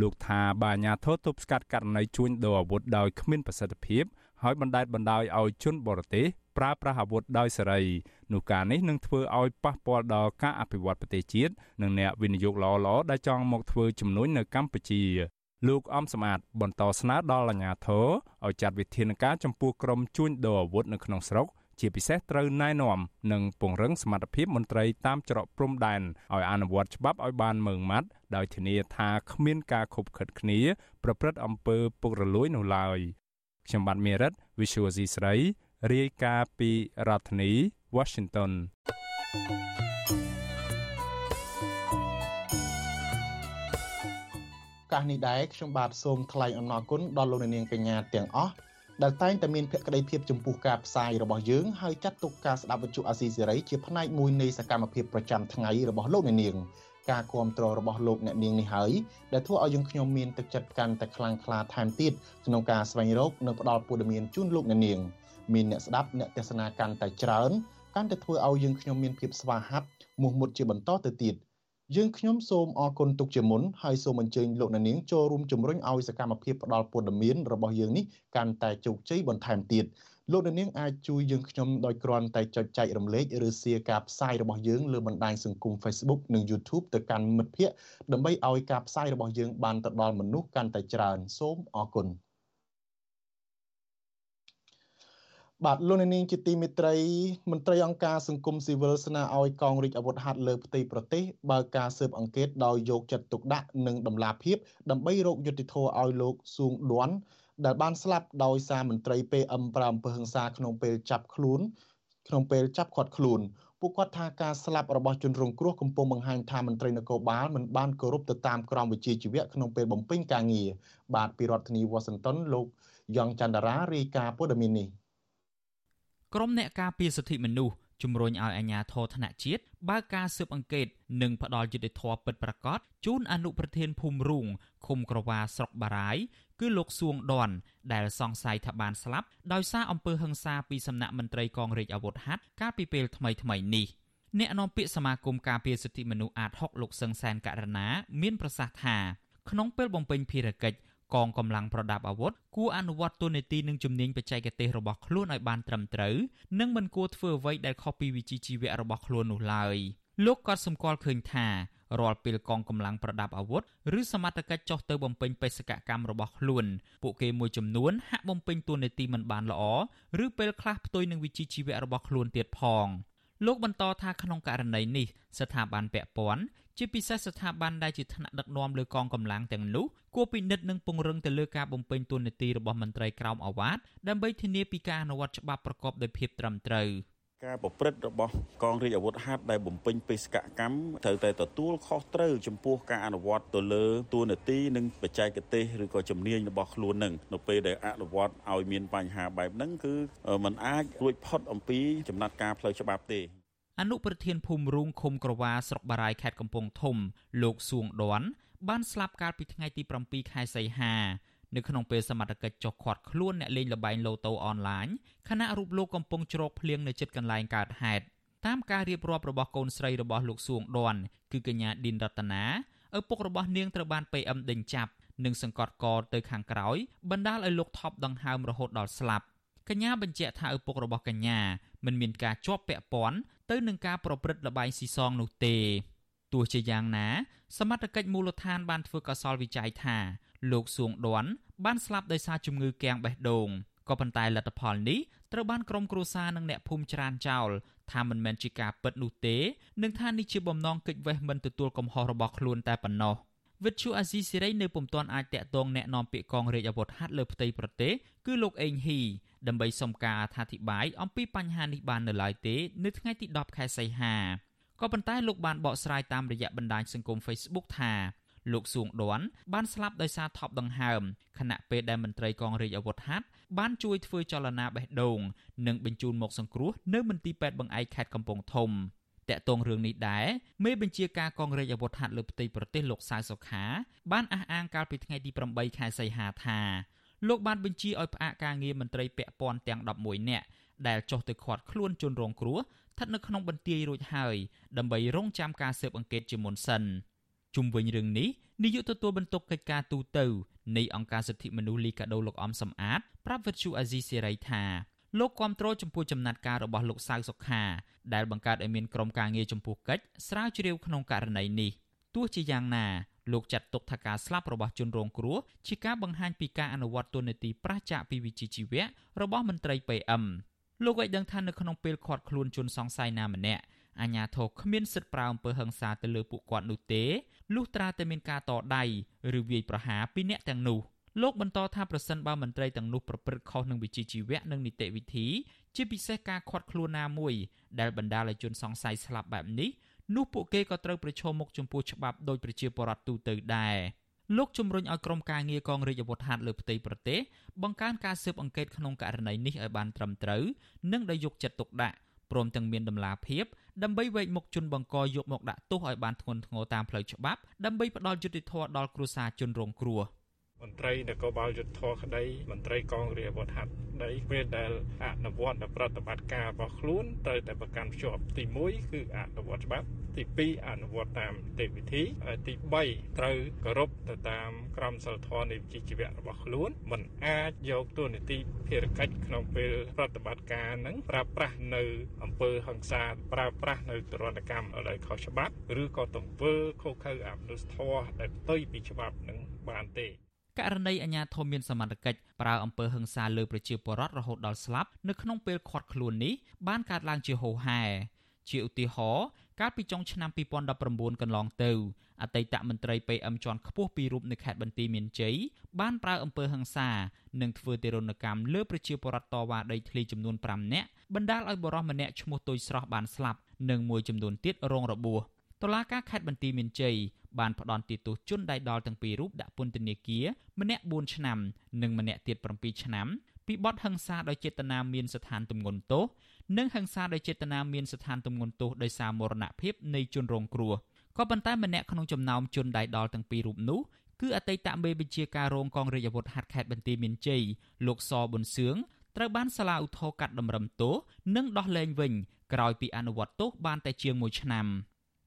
[0.00, 4.04] លោកថាបាអាញាធរទប់ស្កាត់ករណីជួញដូរអាវុធដោយគ្មានប្រសិទ្ធភាព
[4.42, 7.82] ហើយបណ្តែតបណ្តោយឲ្យជនបរទេស ប្រើប្រាស់អាវុធដោយសេរី
[8.32, 15.02] នោះការនេះនឹងធ្វើឲ្យប៉ះពាល់ដល់ការអភិវឌ្ឍប្រទេសជាតិនិងអ្នកវិនិយោគល្អៗដែលចង់មកធ្វើជំនួញនៅកម្ពុជា
[15.68, 18.06] លោកអំសមាតបន្តស្នើដល់អាជ្ញាធរ
[18.46, 21.46] ឲ្យចាត់វិធានការចំពោះក្រុមជួញដូរអាវុធនៅក្នុងស្រុក
[21.80, 22.98] ជាពិសេសត្រូវណែនាំ
[23.32, 26.00] និងពង្រឹងសមត្ថភាពមន្ត្រីតាមច្រកព្រំដែន
[26.34, 30.58] ឲ្យអនុវត្តច្បាប់ឲ្យបានម៉ឺងម៉ាត់ដោយធានាថាគ្មានការខុបខិតគ្នា
[31.04, 32.98] ប្រព្រឹត្តអំពើពុករលួយនោះឡើយ
[33.66, 35.34] ខ្ញុំបាទមេរិត Visual C ស្រី
[35.92, 36.70] រាយការណ៍ពី
[37.08, 37.52] រដ្ឋធានី
[37.96, 38.52] Washington
[44.92, 48.52] កាសនេះដែរខ្ញុំបាទសូមថ្លែងអំណរគុណដល់លោកនាងកញ្ញាទាំងអស់
[49.02, 56.56] ដែលតែងតែមានភក្ដីភាពចំពោះការផ្សាយរបស់យើងហើយចាត់ទុកការស្ដាប់វិទ្យុអាស៊ីសេរីជាផ្នែកមួយនៃសកម្មភាពប្រចាំថ្ងៃរបស់លោកនាង
[57.10, 58.92] ការគ្រប់គ្រងរបស់លោកអ្នកនាងនេះហើយ
[59.32, 62.12] ដែលធ្វើឲ្យយើងខ្ញុំមានទឹកចិត្តកាន់តែខ្លាំងក្លាថែមទៀត
[62.46, 65.00] ក្នុងការស្វែងរកនិងផ្តល់ព័ត៌មានជូនលោកអ្នកនាង
[65.54, 67.50] មានអ្នកស្ដាប់អ្នកទេសនាកាន់តែច្រើន
[67.96, 69.86] កាន់តែធ្វើឲ្យយើងខ្ញុំមានភាពស្វាហាប់
[70.22, 71.34] មោះមុតជាបន្តទៅទៀត
[71.96, 78.04] យើងខ្ញុំសូមអរគុណទុកជាមុនហើយសូមអញ្ជើញលោកអ្នកនាងចូលរួមជំរុញឲ្យសកម្មភាពផ្តល់ព័ត៌មានរបស់យើងនេះ
[78.36, 79.84] កាន់តែជោគជ័យបន្ថែមទៀត
[80.32, 87.76] លោកអ្នកនាងអាចជួយយើងខ្ញុំដោយគ្រាន់តែចុចចែករំលែកឬ share ការផ្សាយរបស់យើងលើបណ្ដាញសង្គម Facebook និង YouTube ទៅកាន់មិត្តភ័ក្តិ
[88.12, 92.06] ដើម្បីឲ្យការផ្សាយរបស់យើងបានទៅដល់មនុស្សកាន់តែច្រើនសូមអរគុណ
[95.64, 96.94] បាទលោកនាងជាទីមេត្រី
[97.50, 104.56] មន្ត្រីអង្គការសង្គមស៊ីវិលស្នើឲ្យកងរាជអាវុធហត្ថលើផ្ទៃប្រទេសបើកការស៊ើបអង្កេតដោយយកចិត្តទុកដាក់និងដំណាភាព
[104.90, 107.08] ដើម្បីរកយុត្តិធម៌ឲ្យលោកសួងដួន
[107.64, 111.60] ដែលបានស្លាប់ដោយសារមន្ត្រី PM5 អំពើហិង្សាក្នុងពេលចាប់ខ្លួន
[112.28, 113.40] ក្នុងពេលចាប់ឃាត់ខ្លួន
[113.80, 120.68] ពួកគាត់ថាការស្លាប់របស់ជនរងគ្រោះកំពុងបង្ហាញថាមន្ត្រីនគរបាលមិនបានគោរពទៅតាមក្រមវិជ្ជាជីវៈក្នុងពេលបំពេញការងារ
[121.14, 122.66] បាទពីរដ្ឋធានីវ៉ាស៊ីនតោនលោក
[123.16, 124.88] យ៉ងច័ន្ទរារាយការណ៍ព័ត៌មាននេះ
[126.36, 130.86] ក្រុមអ្នកការពារសិទ្ធិមនុស្សជំរុញឲ្យអាជ្ញាធរថ្នាក់ជាតិបើកការស៊ើបអង្កេត
[131.22, 134.46] និងផ្ដាល់យុត្តិធម៌ពិតប្រាកដជូនអនុប្រធានភូមិរូង
[134.86, 136.16] ឃុំក្រវ៉ាស្រុកបារាយ
[136.60, 137.50] គឺលោកសួងដន
[137.92, 143.86] ដែលសង្ស័យថាបានស្លាប់ដោយសារអំពើហិង្សាពីសំណាក់មន្ត្រីកងរាជអាវុធហត្ថកាលពីពេលថ្មីៗនេះ
[144.38, 147.86] អ្នកនាំពាក្យសមាគមការពារសិទ្ធិមនុស្សអាត6លោកសឹងសានករណា
[148.22, 148.96] មានប្រសាសន៍ថា
[149.50, 150.78] ក្នុងពេលបំពេញភារកិច្ច
[151.14, 156.14] កងកម្លាំងប្រដាប់អាវុធគួរអនុវត្តទូនីតិនិងជំនាញបច្ចេកទេសរបស់ខ្លួនឲ្យបានត្រឹមត្រូវ
[156.60, 159.76] និងមិនគួរធ្វើអ្វីដែលខុសពីវិជ្ជាជីវៈរបស់ខ្លួននោះឡើយ
[160.24, 161.46] លោកក៏សម្គាល់ឃើញថា
[162.00, 163.62] រាល់ពេលកងកម្លាំងប្រដាប់អាវុធ
[163.98, 166.64] ឬសមត្ថកិច្ចចុះទៅបំពេញបេសកកម្មរបស់ខ្លួន
[167.02, 169.62] ពួកគេមួយចំនួនហាក់បំពេញតួនាទីមិនបានល្អ
[170.24, 172.86] ឬពេលខ្លះផ្ទុយនឹងវិជ្ជាជីវៈរបស់ខ្លួនទៀតផង
[173.46, 175.06] លោកបន្តថាក្នុងករណីនេះ
[175.38, 176.42] ស្ថាប័នពាក់ព័ន្ធ
[176.78, 186.88] ជាពិសេសស្ថាប័នដែលជាថ្នាក់ដឹកនាំលើកងកម្លាំងទាំងនោះគួរពិនិត្យនិងពង្រឹងទៅលើការបំពេញតួនាទីរបស់មន្ត្រីក្រមអាវ៉ាតដើម្បីធានាពីការអនុវត្តច្បាប់ប្រកបដោយភាពត្រឹមត្រូវ
[187.46, 199.94] ការប្រព្រឹត្តរបស់កងរាជអាវុធហត្ថដែលបំពេញបេសកកម្មត្រូវតែទទួលខុសត្រូវចំពោះការអនុវត្តទៅលើតួនាទីនិងបច្ចេកទេសឬក៏ជំនាញរបស់ខ្លួននឹងនៅពេលដែលអនុវត្តឲ្យមានបញ្ហាបែបហ្នឹងគឺ
[200.44, 203.20] มันអាចរួចផុតអំពីចំណាត់ការផ្លូវច្បាប់ទេ
[203.80, 206.96] អនុប្រធានភូមិរូងឃុំក្រវ៉ាស្រុកបារាយខេត្តកំពង់ធំ
[207.42, 208.22] លោកសួងដន
[208.68, 210.94] បានស្លាប់កាលពីថ្ងៃទី7ខែសីហា
[211.54, 214.86] នៅក្នុងពេលសមត្ថកិច្ចចុះឃាត់ខ្លួនអ្នកលេងល្បែងឡូតូអនឡាញ
[215.28, 218.04] ខណៈរូបលោកកំពុងជ្រកភ្លៀងនៅជិតកន្លែងកើតហេតុ
[218.46, 221.00] តាមការរៀបរាប់របស់កូនស្រីរបស់លោកសួងដន់
[221.32, 222.44] គឺកញ្ញាឌិនរតនា
[222.98, 224.92] ឪពុករបស់នាងត្រូវបាន PM ដេញចាប់
[225.24, 225.84] និងសង្កត់ក
[226.14, 226.76] ទៅខាងក្រោយ
[227.10, 229.26] បណ្ដាលឲ្យលោកថប់ដង្ហើមរហូតដល់ស្លាប់
[229.68, 231.40] កញ្ញាបញ្ជាក់ថាឪពុករបស់កញ្ញា
[231.84, 233.18] មិនមានការជាប់ពាក់ព័ន្ធ
[233.50, 235.56] ទៅនឹងការប្រព្រឹត្តល្បែងស៊ីសងនោះទេ
[236.32, 237.06] ទោះជាយ៉ាងណា
[237.58, 239.96] សមត្ថកិច្ចមូលដ្ឋានបានធ្វើកសលវិច័យថា
[240.52, 241.30] លោកសួងដន់
[241.64, 243.48] បានស្លាប់ដោយសារជំងឺគាំងបេះដូង
[243.88, 244.98] ក៏ប៉ុន្តែលទ្ធផលនេះ
[245.32, 247.48] ត្រូវបានក្រុមគ្រួសារនិងអ្នកភូមិច្រានចោល
[247.92, 249.36] ថាមិនមែនជាការពិតនោះទេ
[249.82, 253.14] និងថានេះជាបំណងកិច្ចវេះមិនទទួលកំហុសរបស់ខ្លួនតែប៉ុណ្ណោះ
[253.65, 257.93] វិទ្យុអាស៊ីសេរីនៅពុំទាន់អាចតាក់ទងแนะនាំពាក្យកងរាជអាវុធហត្ថលើផ្ទៃប្រទេស
[258.25, 259.01] គឺលោកអេងហ៊ី
[259.47, 264.15] ដើម្បីសុំការអធិប្បាយអំពីបញ្ហានេះបាននៅឡើយទេនៅថ្ងៃទី10ខែសីហា
[264.81, 267.93] ក៏ប៉ុន្តែលោកបានបកស្រាយតាមរយៈបណ្ដាញសង្គម Facebook ថា
[268.51, 271.01] លោកសួងដន់បានស្លាប់ដោយសារថប់ដង្ហើម
[271.39, 273.25] ខណៈពេលដែលមន្ត្រីកងរាជអាវុធហត្ថ
[273.59, 275.19] បានជួយធ្វើចលនាបេះដូង
[275.67, 278.69] និងបញ្ជូនមកសង្គ្រោះនៅមន្ទីរពេទ្យបង្អែកខេត្តកំពង់ធំ
[279.30, 280.26] តកតងរឿងនេះដែរ
[280.64, 283.64] មេបញ្ជាការកងរាជអាវុធហត្ថលើផ្ទៃប្រទេសលោកសៅសុខា
[284.12, 286.60] បានអះអាងកាលពីថ្ងៃទី8ខែសីហាថា
[287.28, 290.46] លោកបានបញ្ជាឲ្យផ្អាកការងារមន្ត្រីពាក់ព័ន្ធទាំង11នាក់
[290.88, 294.36] ដែលចុះទៅឃាត់ខ្លួនជនរងគ្រោះស្ថិតនៅក្នុងបន្ទាយរួចហើយ
[294.78, 296.82] ដើម្បីរងចាំការស៊ើបអង្កេតជាមុនសិន
[297.56, 298.28] ជុំវិញរឿងនេះ
[298.64, 300.18] នាយកទទួលបន្ទុកកិច្ចការទូត
[300.76, 304.62] នៃអង្គការសិទ្ធិមនុស្សលីកាដូលោកអំសំអាតប្រាប់វិទ្យុអាស៊ីសេរីថា
[305.18, 307.62] លោកគាំទ្រចំពោះចំណាត់ការរបស់លោកសៅសុខា
[308.14, 311.70] ដែលបង្កើតឲ្យមានក្រុមការងារចំពោះកិច្ចស្រាវជ្រាវក្នុងករណីនេះ
[312.14, 312.86] ទោះជាយ៉ាងណា
[313.32, 318.84] លោកចាត់ទុកថាការស្លាប់របស់ជនរងគ្រោះជាការបង្ហាញពីការអនុវត្តទូនីតិប្រឆាចពីវិជ្ជាជីវៈ
[319.20, 320.22] របស់មន្ត្រី PM
[320.84, 323.62] លោកឲ្យដឹងថានៅក្នុងពេលឃាត់ខ្លួនជនសង្ស័យណាម្នាក់
[324.00, 327.04] អាញាធរគ្មានសិទ្ធិប្រើអំពើហិង្សាទៅលើពួកគាត់នោះទេ
[327.54, 328.84] លុះត្រាតែមានការតដៃ
[329.38, 330.80] ឬវាយប្រហារពីអ្នកទាំងនោះ
[331.22, 335.26] លោកបន្តថាប្រសិនបើមន្ត្រីទាំងនោះប្រព្រឹត្តខុសនឹងវិជ្ជាជីវៈនិងនីតិវិធី
[335.76, 337.34] ជាពិសេសការខាត់ខ្លួនណាមួយ
[337.80, 339.70] ដែលបណ្ដាលឲ្យជនសង្ស័យស្លាប់បែបនេះ
[340.16, 343.76] នោះពួកគេក៏ត្រូវប្រឈមមុខចំពោះច្បាប់ដោយប្រជាពលរដ្ឋទូទៅដែរ
[344.36, 347.18] លោកជំរុញឲ្យក្រុមការងារកងរាជអាវុធហត្ថលើផ្ទៃប្រទេស
[347.62, 350.42] បង្កើនការស៊ើបអង្កេតក្នុងករណីនេះឲ្យបានត្រឹមត្រូវ
[350.92, 351.96] និងដោយយកចិត្តទុកដាក់
[352.30, 353.44] ព្រមទាំងមានដំណាភាព
[353.82, 360.02] ដើម្បីវែកមុខជនបង្កយកមកដាក់ទោសឲ្យបានធ្ងន់ធ្ងរតាមផ្លូវច្បាប់ដើម្បីផ្ដល់យុត្តិធម៌ដល់គ្រួសារជនរងគ្រោះ។
[360.62, 364.72] មន្ត្រីនគរបាលយុទ្ធធរក្តីមន្ត្រីកងរាជអាវុធហត្ថក្តីពេលដែល
[365.04, 372.02] អនុវត្តប្រតិបត្តិការរបស់ខ្លួនត្រូវតែប្រកាន់ភ្ជាប់ទី1គឺអនុវត្តច្បាប់ទី2អនុវត្តតាមទេវិធី
[372.46, 378.38] ទី3ត្រូវគោរពទៅតាមក្រមសីលធម៌នៃវិជ្ជាជីវៈរបស់ខ្លួនមិនអាចយកទូនីតិ
[378.68, 381.82] ភារកិច្ចក្នុងពេលប្រតិបត្តិការនឹងប្រើប្រាស់នៅ
[382.22, 389.38] អង្គើហិង្សាប្រើប្រាស់នៅទរណកម្មដោយខុសច្បាប់ឬក៏ទង្វើខុសខើអមនុស្សធម៌ដែលផ្ទុយពីច្បាប់នឹង
[389.70, 390.08] បានទេ
[390.58, 396.34] ករណីអាញាធមមានសមត្ថកិច្ចប្រើអំពើហិង្សាលើប្រជាពលរដ្ឋរហូតដល់ស្លាប់នៅក្នុងពេលឃាត់ខ្លួននេះ
[396.68, 397.82] បានកើតឡើងជាហូរហែ
[398.50, 399.26] ជាឧទាហរណ៍
[399.60, 400.30] កាលពីចុងឆ្នាំ
[400.76, 401.72] 2019កន្លងទៅ
[402.22, 405.36] អតីតមន្ត្រី PM ជាន់ខ្ពស់ពីររូបនៅខេត្តបន្ទាយមានជ័យ
[405.80, 406.88] បានប្រើអំពើហិង្សា
[407.40, 413.38] និងធ្វើទារុណកម្មលើប្រជាពលរដ្ឋតវ៉ាដីធ្លីចំនួន5នាក់បណ្ដាលឲ្យបរិសម្នាក់ឈ្មោះទុយស្រស់បានស្លាប់
[413.70, 415.22] និងមួយចំនួនទៀតរងរបួស
[415.62, 416.96] តុលាការខេត្តបន្ទាយមានជ័យ
[417.38, 420.24] បានផ្ដន់ទោសជនដៃដល់ទាំងពីររូបដាក់ពន្ធនាគារ
[420.60, 421.38] ម្នាក់4ឆ្នាំ
[421.82, 423.06] និងម្នាក់ទៀត7ឆ្នាំ
[423.46, 426.04] ពីបទហិង្សាដោយចេតនាមានស្ថានទម្ងន់ទោស
[426.58, 430.74] និងហិង្សាដោយចេតនាមានស្ថានទម្ងន់ទោសដោយសារមរណភាពនៃជនរងគ្រោះ
[431.16, 433.80] ក៏ប៉ុន្តែម្នាក់ក្នុងចំណោមជនដៃដល់ទាំងពីររូបនោះ
[434.20, 437.42] គឺអតីតមេបញ្ជាការរងកងរាជអាវុធហត្ថខេត្តបន្ទាយមានជ័យ
[437.86, 438.76] លោកសប៊ុនសឿង
[439.16, 440.94] ត្រូវបានសាលាឧទ្ធរកាត់តម្រឹមទោស
[441.36, 442.12] និងដោះលែងវិញ
[442.52, 444.66] ក្រោយពីអនុវត្តទោសបានតែជាង1ឆ្នាំ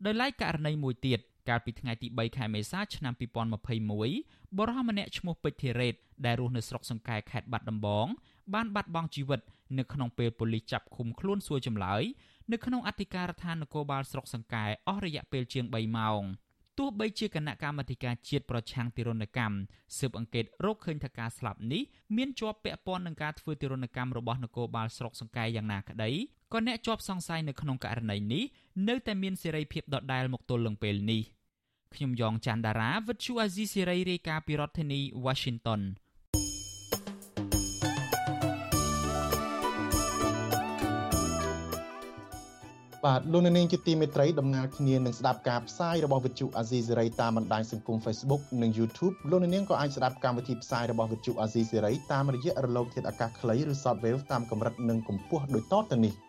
[0.06, 8.08] ដោយឡែកករណីមួយទៀតកាលពីថ្ងៃទី3ខែមេសាឆ្នាំ2021បរិះម្នាក់ឈ្មោះពេជ្រធីរ៉េតដែលរស់នៅស្រុកសង្កែខេត្តបាត់ដំបង
[8.54, 9.42] បានបាត់បង់ជីវិត
[9.78, 12.04] នៅក្នុងពេលប៉ូលីសចាប់ឃុំខ្លួនសួរចម្លើយ
[12.52, 16.22] នៅក្នុងអធិការដ្ឋាននគរបាលស្រុកសង្កែអស់រយៈពេលជាង3ម៉ោង
[16.78, 19.56] ទោះបីជាគណៈកម្មាធិការជាតិប្រឆាំងទារុណកម្ម
[19.98, 21.84] ស៊ើបអង្កេតរកឃើញថាការស្លាប់នេះ
[22.18, 26.12] មានជាប់ពាក់ព័ន្ធនឹងការធ្វើទារុណកម្មរបស់នគរបាលស្រុកសង្កែយ៉ាងណាក្តី
[26.54, 28.44] ក៏អ្នកជាប់សង្ស័យនៅក្នុងករណីនេះ
[28.88, 31.24] នៅតែមានសេរីភាពដដែលមកទល់នឹងពេលនេះ។
[31.96, 35.82] ខ្ញុំយ៉ងច័ន្ទដារាវិទ្យុអាស៊ីសេរីរាយការណ៍ពីរដ្ឋធានី Washington
[43.06, 56.16] បាទលោកនាងជាទីមេត្រីដំណើរគ្នានឹងស្ដាប់ការផ្សាយរបស់វិទ្យុអាស៊ីសេរីតាមបណ្ដាញសង្គម Facebook និង YouTube លោកនាងក៏អាចស្ដាប់កម្មវិធីផ្សាយរបស់វិទ្យុអាស៊ីសេរីតាមរយៈរលកធាតុអាកាសខ្លីឬ Shortwave តាមកម្រិតនិងកម្ពស់ដូចតទៅនេះ។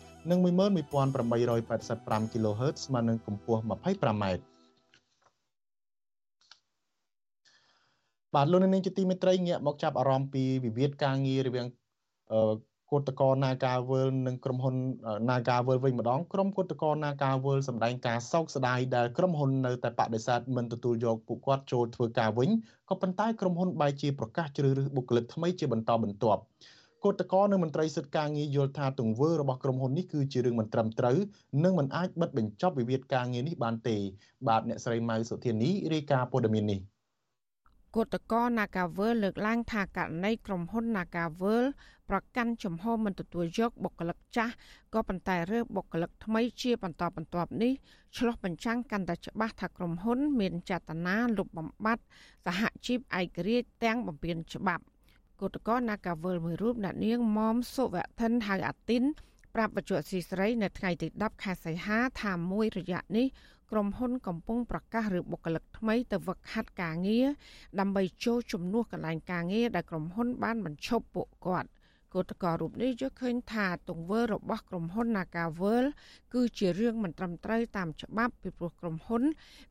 [0.29, 4.25] និង11885 kHz ស្មើនឹងកម្ពស់ 25m
[8.33, 11.67] បាទលោកនាងជាទីមេត្រីងាកមកចាប់អារម្មណ៍ពីវិវាទការងាររវាង
[12.91, 14.75] គឧតកោ Nagawal និងក្រុមហ៊ុន
[15.29, 22.49] Nagawal វិញម្ដងក្រុមគឧតកោ Nagawal សម្ដែងការសោកស្ដាយដែលក្រុមហ៊ុននៅតែបដិសេធមិនទទួលយកពួកគាត់ចូលធ្វើការវិញ
[22.89, 26.41] ក៏ប៉ុន្តែក្រុមហ៊ុនបែរជាប្រកាសជ្រើសរើសបុគ្គលិកថ្មីជាបន្តបន្ទាប់
[27.03, 31.17] គឧតកោនិងមន្ត្រីសិទ្ធិការងារយល់ថាទង្វើរបស់ក្រុមហ៊ុននេះគឺជារឿងមិនត្រឹមត្រូវ
[31.63, 33.97] និងមិនអាចបិទបញ្ចប់វិវាទការងារនេះបានទេ
[34.47, 36.79] បាទអ្នកស្រីម៉ៅសុធានីរាយការណ៍ព័ត៌មាននេះ
[37.95, 41.63] គឧតកោ Nagavel លើកឡើងថាករណីក្រុមហ៊ុន Nagavel
[42.09, 44.53] ប្រកាន់ជំហរមិនទទួលយកបុគ្គលិកចាស់
[44.93, 47.73] ក៏ប៉ុន្តែរើសបុគ្គលិកថ្មីជាបន្តបន្ទាប់នេះ
[48.17, 52.03] ឆ្លោះបញ្ចាំងកាន់តែច្បាស់ថាក្រុមហ៊ុន មានចេតនាលុបបំបាត់
[52.45, 54.83] សហជីពឯករាជ្យទាំងបំពេញច្បាប់
[55.41, 59.03] គឧតកោ Nagavel មួយរូបអ្នកនាងមុំសុវធិនហៅអាទីន
[59.55, 63.27] ប្រាប់បច្ចុប្បន្នស៊ីស្រីនៅថ្ងៃទី10ខែសីហាថាមួយរយៈនេះ
[63.71, 67.27] ក្រុមហ៊ុនកំពុងប្រកាសឬបុគ្គលិកថ្មីទៅវឹកហាត់ការងារ
[67.79, 71.69] ដើម្បីចូលជំនួសកន្លែងការងារដែលក្រុមហ៊ុនបានបញ្ឈប់ពួកគាត់
[72.13, 75.85] គឧតកោរូបនេះយល់ឃើញថាទង្វើរបស់ក្រុមហ៊ុន Nagavel
[76.33, 79.23] គឺជារឿងមិនត្រឹមត្រូវតាមច្បាប់ពីព្រោះក្រុមហ៊ុន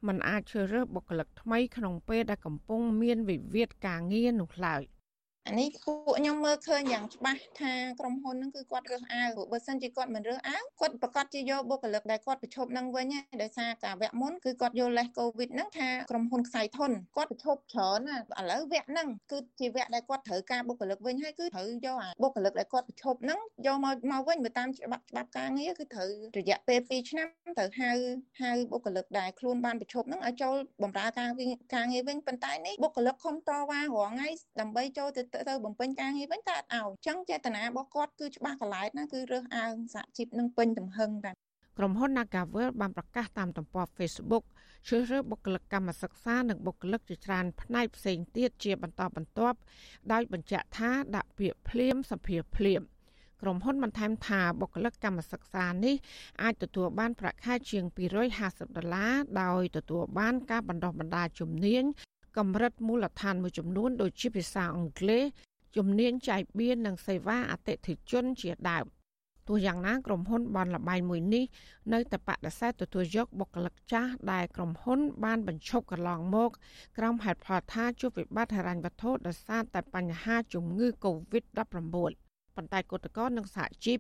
[0.07, 4.85] មិនអាចជ្រើសរើសបុគ្គលិកថ្មីក្នុងពេលដែលកំពុងមានវិវាទការងារនោះឡើយ។
[5.49, 27.29] អានេះពួកខ្ញុំមើលឃើញយ៉ាងច្បាស់ថាក្រុមហ៊ុនហ្នឹងគឺគាត់រើសអើងព្រោះបើសិនជាគាត់មិនរើសអើងគាត់ប្រកាសជាយកបុគ្គលិកដែលគាត់ប្រឈប់នឹងវិញហើយដោយសារការវគ្គមុនគឺគាត់យកលេសកូវីដហ្នឹងថាក្រុមហ៊ុនខ្សែធនគាត់ប្រឈប់ច្រើនណាឥឡូវវគ្គហ្នឹងគឺជាវគ្គដែលគាត់ត្រូវការបុគ្គលិកវិញហើយគឺត្រូវយកអាបុគ្គលិកដែលគាត់ប្រឈប់ហ្នឹងយកមកមកវិញបើតាមច្បាប់ច្បាប់ការងារគឺត្រូវរយៈពេល2ឆ្នាំ
[27.59, 27.91] ត្រូវហៅ
[28.41, 31.29] ហៅបុគ្គលិកដែលខ្លួនបានប្រឈប់ហ្នឹងឲ្យចូលបម្រើការ
[31.75, 34.29] ការងារវិញប៉ុន្តែនេះបុគ្គលិកខំតវ៉ារាល់ថ្ងៃ
[34.61, 41.33] ដើម្បីចូលទៅទៅបំពេញការងារវិញតែអត់ឲ្យអញ្ចឹងចេតនារបស់គាត់គឺច្បាស់កន្លែងណាគឺរើសអើងសហជីពនឹងពេញទំហឹងតែ
[41.79, 44.45] ក្រុមហ៊ុន Nagavel បានប្រកាសតាមទំព័រ Facebook
[44.89, 49.59] ជ្រើសរើសបុគ្គលិកកម្មសិក្សានិងបុគ្គលិកជាច្រើនផ្នែកផ្សេងទៀតជាបន្តបន្ទាប់
[50.13, 52.83] ដោយបញ្ជាក់ថាដាក់ពាក្យភ្លាមសភាភ្លាម
[53.43, 55.97] ក្រុមហ៊ុនបន្ថែមថាបុគ្គលិកកម្មសិក្សានេះ
[56.43, 57.85] អាចទទួលបានប្រាក់ខែជាង
[58.31, 61.85] 250ដុល្លារដោយទទួលបានការបណ្ដុះបណ្ដាលជំនាញ
[62.39, 65.25] កម្រិតមូលដ្ឋានមួយចំនួនដូចជាភាសាអង់គ្លេស
[65.77, 68.87] ជំនាញចែកបៀននិងសេវាអតិថិជនជាដើម
[69.49, 71.45] ទោះយ៉ាងណាក្រុមហ៊ុនបនលបែងមួយនេះ
[71.93, 76.51] នៅតែបដិសេធទទួលយកបុគ្គលិកចាស់ដែលក្រុមហ៊ុនបានបញ្ឈប់កន្លងមក
[76.99, 82.30] ក្រោមហេតុផលថាជួបវិបត្តិហិរញ្ញវត្ថុដោយសារតែបញ្ហាជំងឺ Covid-19
[82.61, 83.99] ប៉ុន្តែគឧតកោនិងសហជីព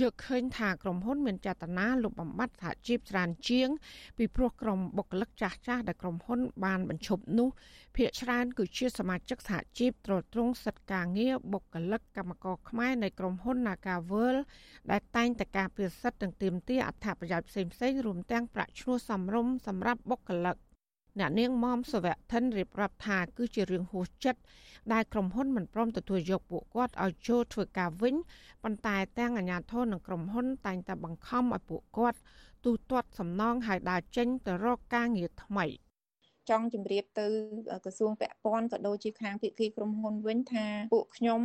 [0.00, 3.68] យកឃើញថាក្រុមហ៊ុនមានចេតនាលុបបំបាត់សហជីពច្រើនជាង
[4.18, 7.48] ពីព្រោះក្រុមបុគ្គលិកចាស់ចាស់ដែលក្រុមហ៊ុនបានបញ្ឈប់នោះ
[7.96, 14.36] ភាគច្រើនគឺជាសមាជិកសហជីពត្រួតត្រងសិទ្ធិការងារបុគ្គលិកកម្មករខ្មែរនៃក្រុមហ៊ុន Nagavel
[14.90, 20.56] ដែលតែងតែការពារសិទ្ធិទាំងទាមទារអត្ថប្រយោជន៍ផ្សេងៗរួមទាំងប្រាក់ឈ្នួលសមរម្យសម្រាប់បុគ្គលិក
[21.18, 24.40] អ្នកនាងមុំសវៈធិនរៀបរាប់ថា គឺជារឿងហួសចិត្ត
[24.92, 28.14] ដែលក្រុមហ៊ុនមិនព្រមទទួលយកពួកគាត់ឲ្យចូលធ្វើការវិញ
[28.62, 32.18] ប៉ុន្តែទាំងអាជ្ញាធរនិងក្រុមហ៊ុនតែងតែបង្ខំឲ្យពួកគាត់
[32.64, 35.66] ទូទាត់សំណងឲ្យដើរចេញទៅរកការងារថ្មី។
[36.48, 37.26] ចង់ជម្រាបទៅ
[37.84, 41.40] ក្រសួងពាក់ព័ន្ធក៏ដូចជាខាងភាគីក្រុមហ៊ុនវិញថាពួកខ្ញុំ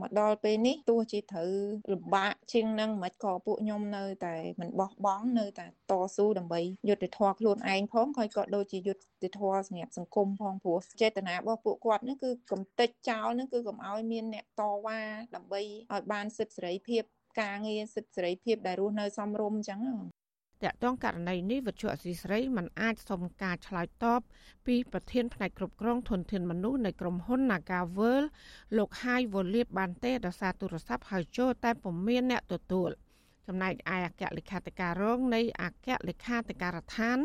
[0.00, 1.52] មកដល់ពេលនេះទោះជាត្រូវ
[1.92, 15.00] លំបាកជាងនឹងមិនក៏ពួកខ្ញុំនៅតែមិនបោះបង់នៅតែតស៊ូដើម្បីយុត្តិធម៌ខ្លួនឯងផងហើយក៏ដូចជាយុត្តិធម៌សម្រាប់សង្គមផងព្រោះចេតនារបស់ពួកគាត់នេះគឺកំតិចចោលនេះគឺកុំឲ្យមានអ្នកតវ៉ា
[15.34, 17.02] ដើម្បីឲ្យបានសិទ្ធិសេរីភាព
[17.40, 19.80] ការងារសិទ្ធិសេរីភាពដែលរស់នៅសមរម្យអញ្ចឹង
[20.62, 24.20] តកតងករណីនេះវិទ្យុអសីស្រីមិនអាចសុំការឆ្លើយតប
[24.66, 28.22] ពីប្រធានផ្នែកគ្រប់គ្រងធនធានមនុស្សនៃក្រុមហ៊ុន Nagavel
[28.76, 32.90] លោកហាយវូលៀបបានទេដោយសារទូរស័ព្ទហៅចូលតែពុំមានអ្នកទទួល
[33.48, 37.18] ចំណែកឯអគ្គលេខាធិការរងនៃអគ្គលេខាធិការដ្ឋាន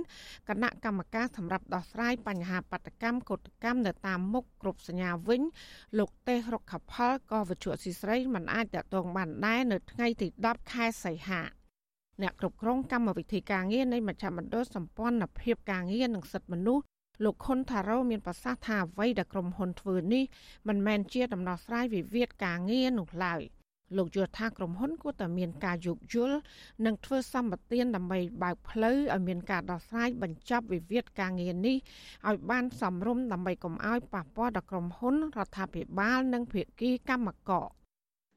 [0.50, 5.42] គណៈកម្មការសម្រាប់ដោះស្រាយបញ្ហាបដកម្មកោតកម្មនៅតាមមុខគ្រប់សញ្ញាវិញ
[6.00, 11.42] លោកទេសរុកខផលក៏វិទ្យុស៊ីស្រីមិនអាចតតងបានដែរនៅថ្ងៃទី10ខែសីហា
[12.22, 16.84] អ្នកគ្រប់គ្រងកម្មវិធីការងារនៃមជ្ឈមណ្ឌលសម្ព័ន្ធភាពការងារនិងសិទ្ធិមនុស្ស
[17.24, 20.24] លោកខុនថារ៉ូមានប្រសាសន៍ថាអ្វីដែលក្រុមហ៊ុនធ្វើនេះ
[20.68, 23.42] មិនមែនជាដំណោះស្រាយវិវាទការងារនោះឡើយ
[23.98, 26.38] លោកយល់ថាក្រុមហ៊ុនគួរតែមានការយោគយល់
[26.86, 31.78] និងធ្វើសម្បទានដើម្បីបើកផ្លូវឲ្យមានការដោះស្រាយបញ្ចប់វិវាទការងារនេះ
[32.30, 37.79] ឲ្យបានសមរម្យដើម្បីកុំឲ្យប៉ះពាល់ដល់ក្រុមហ៊ុនរដ្ឋាភិបាលនិងភាគីកម្មករ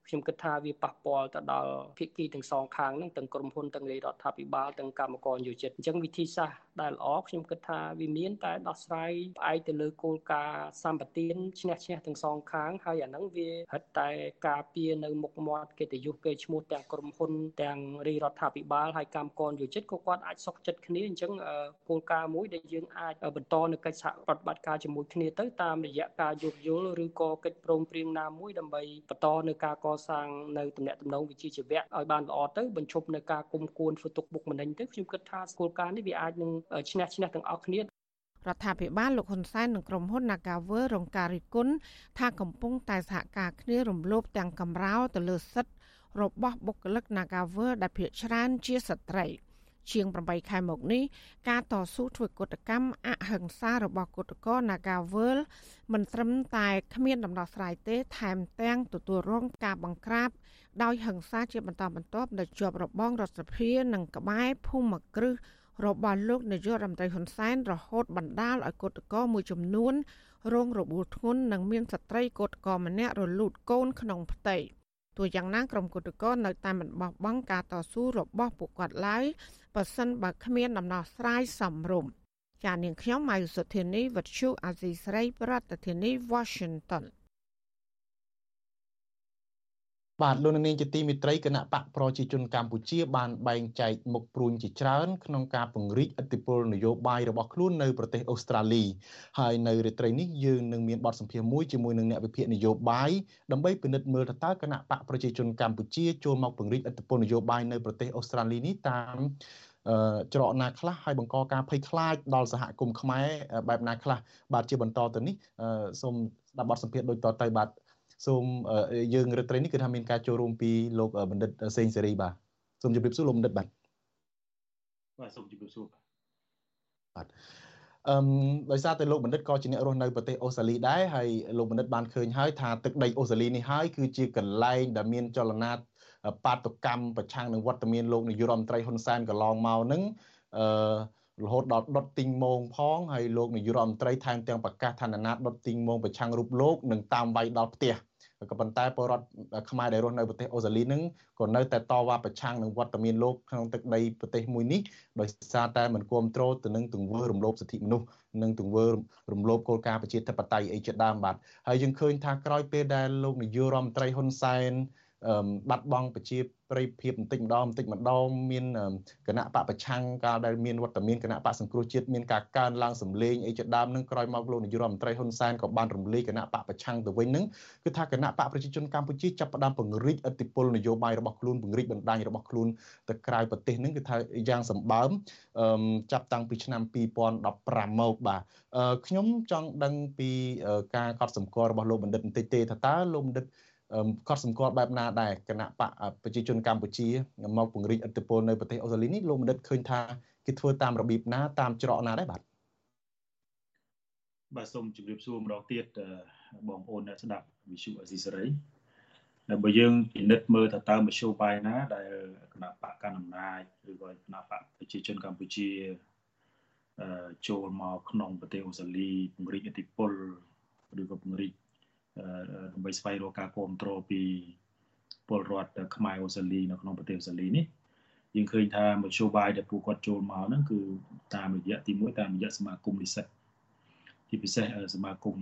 [0.09, 14.09] ខ្ញុំគិតថាវាប៉ះពាល់ទៅដល់ភាគីទាំងសងខាងហ្នឹងទាំងក្រុមហ៊ុនទាំងរាជរដ្ឋាភិបាលទាំងកម្មករនិយោជិតអញ្ចឹងវិធីសាស្ត្រដែលល្អខ្ញុំគិតថាវាមាន តែដោះស្រាយផ្អែកទៅលើគោលការណ៍សម្បទានឈ្នះឈ្នះទាំងសងខាងហើយអាហ្នឹងវាហិតតែ
[14.49, 21.33] ការពារនៅមុខមាត់កិត្តិយសគេឈ្មោះទាំងក្រុមហ៊ុនទាំងរាជរដ្ឋាភិបាលហើយកម្មករនិយោជិតក៏គាត់អាចសុខចិត្តគ្នាអញ្ចឹង
[21.89, 30.27] គោលការណ៍មួយដែលយើងអាចបន្តនៅកិច្ចសហប្រតិបត្តិការជាមួយគ្នាទៅតាមរយៈការយោគយល់ឬក៏កិច្ចព្រមព្រៀងណាមួយដើម្បីបន្តនៅការកសាង
[30.59, 36.53] នៅទំនាក់ទំនងវិជ្ជាជីវៈឲ្យបានល្អទៅបញ្ឈប់នៅការគុំគួនធ្វើទុកបុកម្នេញទៅខ្ញុំគិតថាគោលការណ៍នេះវាអាចនឹង
[36.91, 37.85] ឈ្នះឈ្នះទាំងអស់គ្នារ
[38.55, 41.73] ដ្ឋាភិបាលលោកហ៊ុនសែននិងក្រុមហ៊ុន Nagawer រងការរិះគន់
[42.19, 45.75] ថាកំពុងតែសហការគ្នារំលោភទាំងកំរោលទៅលើសិទ្ធិ
[46.21, 49.27] របស់បុគ្គលិក Nagawer ដែលភាគច្រើនជាស្ត្រី។
[49.91, 51.03] ជាង8ខែមកនេះ
[51.49, 55.39] ការតស៊ូធ្វើកតកម្មអហិង្សារបស់គឧតកោ Nagawal
[55.93, 60.31] មិនត្រឹមតែគ្មានដំណោះស្រាយទេ ថែមទាំងទទួលរងការបង្ក្រាប
[60.83, 65.35] ដោយហិង្សាជាបន្តបន្ទាប់នៅជាប់របងរដ្ឋសភានិងក្បែរភូមិគ្រឹះ
[65.85, 69.95] របស់លោកនាយករដ្ឋមន្ត្រីហ៊ុនសែនរហូតបណ្ដាលឲ្យគឧតកោមួយចំនួន
[70.55, 74.57] រងរបួសធ្ងន់និងមានស្ត្រីគឧតកោម្នាក់រលូតកូនក្នុងផ្ទៃ
[75.17, 79.25] ទោះយ៉ាងណាក្រុមគឧតកោនៅតែមិនបោះបង់ការតស៊ូរបស់ពួកគាត់ឡើយ
[79.75, 82.13] បើសិនបើគ្មានដំណោះស្រាយសមរម្យ
[82.65, 87.05] ចានាងខ្ញុំម៉ៃសុធានីវັດឈូអាស៊ីស្រីប្រធានាធិបតី Washington
[90.23, 98.85] បាទលោកនាងជាទីមេត្រីគណៈបកប្រជាជនកម្ពុជា បានបែងចែកមុខព្រួញជាច្រើន ក្នុងការពង្រីកឥទ្ធិពលនយោបាយរបស់ខ្លួននៅប្រទេសអូស្ត្រាលី
[99.39, 103.11] ហើយនៅរាត្រីនេះយើងនឹងមានបទសម្ភាសន៍មួយជាមួយនឹងអ្នកវិភាគនយោបាយ
[103.53, 109.19] ដើម្បីពិនិត្យមើលតើគណៈបកប្រជាជនកម្ពុជាចូលមកពង្រីកឥទ្ធិពលនយោបាយនៅប្រទេសអូស្ត្រាលីនេះតាម
[110.35, 113.27] ច្រកណាខ្លះហើយបង្កការភ័យខ្លាចដល់សហគមន៍ខ្មែរ
[113.69, 114.19] បែបណាខ្លះ
[114.53, 115.35] បាទជាបន្តទៅនេះ
[116.03, 116.15] សូម
[116.53, 117.69] ស្ដាប់បទសម្ភាសន៍ដូចតទៅបាទ
[118.27, 118.45] សូម
[119.15, 122.33] យើងរាត្រីនេះគឺថាមានការចូលរួមពីលោកបណ្ឌិតសេងសេរីបាទ
[122.83, 123.67] សូមជម្រាបសួរលោកបណ្ឌិតបាទ
[125.21, 126.03] បាទសូមជម្រាបសួរបាទ
[127.17, 127.27] បាទ
[128.09, 128.17] អឺ
[128.73, 135.73] ដោយសារតែលោកបណ្ឌិតក៏ជាអ្នករស់នៅប្រទេសអូស្ត្រាលីដែរហើយលោកបណ្ឌិតបានឃើញហើយថាទឹកដីអូស្ត្រាលីនេះហើយគឺជាកន្លែងដែលមានចលនា
[136.45, 140.03] បាតុកម្មប្រឆាំងនឹងវត្តមានលោកនាយរដ្ឋមន្ត្រីហ៊ុនសែនកន្លងមកនឹង
[140.59, 140.67] អឺ
[141.45, 147.95] រហូតដល់ដុតទីងមងផងហើយលោកនាយរដ្ឋមន្ត្រីថែមទាំងប្រកាសឋានណាដុតទីងមងប្រឆាំងរូបលោកនឹងតាមវាយដល់ផ្ទះ
[148.51, 149.27] ក៏ប៉ុន្តែពលរដ្ឋ
[149.71, 151.03] ខ្មែរដែលរស់នៅប្រទេសអូស្ត្រាលីនឹង
[151.41, 154.81] ក៏នៅតែតវ៉ាប្រឆាំងនឹងវត្តមានលោកក្នុងទឹកដីប្រទេសមួយនេះ
[155.21, 158.07] ដោយសារតែមិនគ្រប់គ្រងទៅនឹងទង្វើរំលោភសិទ្ធិមនុស្ស
[158.43, 158.87] និងទង្វើ
[159.33, 161.35] រំលោភគោលការណ៍ប្រជាធិបតេយ្យអីជាដើមបាទ
[161.69, 164.73] ហើយយើងឃើញថាក្រោយពេលដែលលោកនាយករដ្ឋមន្ត្រីហ៊ុនសែន
[165.71, 166.39] បាត់បង់ប្រជា
[166.71, 168.65] ប្រិយភាពបន្តិចម្ដងបន្តិចម្ដងមាន
[169.29, 177.45] គណៈបកប្រឆាំងកាលដែលមានវត្តមានគណៈបកសង្គ្រោះជាតិមានការកើនឡើងសម្លេងអីជាដើមនឹងក្រោយមកលោកនាយករដ្ឋមន្ត្រីហ៊ុនសែនក៏បានរំលាយគណៈបកប្រឆាំងទៅវិញនឹង
[177.85, 182.69] គឺថាគណៈបកប្រជាជនកម្ពុជាចាប់ផ្ដើមពង្រីកឥទ្ធិពលនយោបាយរបស់ខ្លួនពង្រីកបណ្ដាញរបស់ខ្លួន
[183.09, 184.17] ទៅក្រៅប្រទេសនឹងគឺថា
[184.49, 185.11] យ៉ាងសម្បើម
[186.13, 186.83] ចាប់តាំងពីឆ្នាំ
[187.41, 188.43] 2015មកបាទ
[189.07, 190.31] ខ្ញុំចង់ដឹងពី
[190.97, 193.47] ការកត់សម្គាល់របស់លោកបណ្ឌិតបន្តិចទេថាតើលោកបណ្ឌិត
[194.29, 197.09] កត់សម្គាល់បែបណាដែរគណៈបកប្រជាជនកម្ពុជា
[197.57, 200.01] មកពង្រីកឥទ្ធិពលនៅប្រទេសអូស្ត្រាលីនេះលោកបណ្ឌិតឃើញថា
[200.47, 202.41] គេធ្វើតាមរបៀបណាតាមច្រកណាដែរបាទ
[204.57, 205.85] បាទសូមជម្រាបសួរម្ដងទៀត
[206.69, 208.47] បងប្អូនអ្នកស្ដាប់វិសុអេស៊ីសេរី
[209.49, 212.11] ហើយបើយើងពិនិត្យមើលថាតើមធ្យោបាយណា ដែល
[212.53, 215.69] គណៈបកកណ្ដាលអំណាចឬក៏គណៈបកប្រជាជនកម្ពុជា
[217.49, 220.13] ចូលមកក្នុងប្រទេសអូស្ត្រាលីពង្រីកឥទ្ធិពល
[221.03, 221.53] ឬក៏ពង្រីក
[222.73, 224.21] ដើម្បីស្វែងរកការគ្រប់គ្រងពី
[225.29, 227.65] ពលរដ្ឋខ្មែរអូស្ត្រាលីនៅក្នុងប្រទេសអូស្ត្រាលីនេះ
[228.37, 230.79] យើងឃើញថាមធ្យោបាយដែលពួកគាត់ចូលមកហ្នឹងគឺ
[231.35, 233.27] តាមរយៈទី1តាមរយៈសមាគមនិស្សិត
[234.29, 235.37] ជាពិសេសសមាគម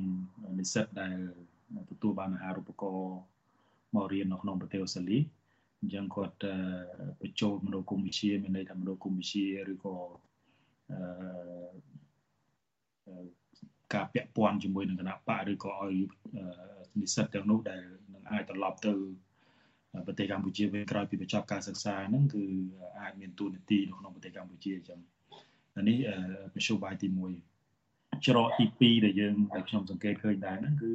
[0.58, 1.16] និស្សិតដែល
[1.90, 3.18] ទទួលបានអាហារូបករណ៍
[3.94, 5.18] មករៀននៅក្នុងប្រទេសអូស្ត្រាលី
[5.80, 6.36] អញ្ចឹងគាត់
[7.20, 9.96] បញ្ចូលមនោគមវិជ្ជាមានន័យថាមនោគមវិជ្ជាឬក៏
[10.90, 13.39] អឺ
[13.94, 15.94] ការពាក់ព័ន្ធជាមួយនឹងគណៈបកឬក៏ឲ្យ
[17.00, 17.82] និស្សិតទាំងនោះដែល
[18.12, 18.94] នឹងអាចត្រឡប់ទៅ
[20.06, 22.44] ប្រទេសកម្ពុជាវិញក្រោយពីបញ្ចប់ការសិក្សាហ្នឹងគឺ
[23.00, 25.00] អាចមានទូនាទីនៅក្នុងប្រទេសកម្ពុជាអញ្ចឹង
[25.88, 25.98] នេះ
[26.54, 27.08] មធ្យោបាយទី
[27.66, 30.92] 1ច្រកទី2ដែលយើងដែលខ្ញុំសង្កេតឃើញដែរហ្នឹងគឺ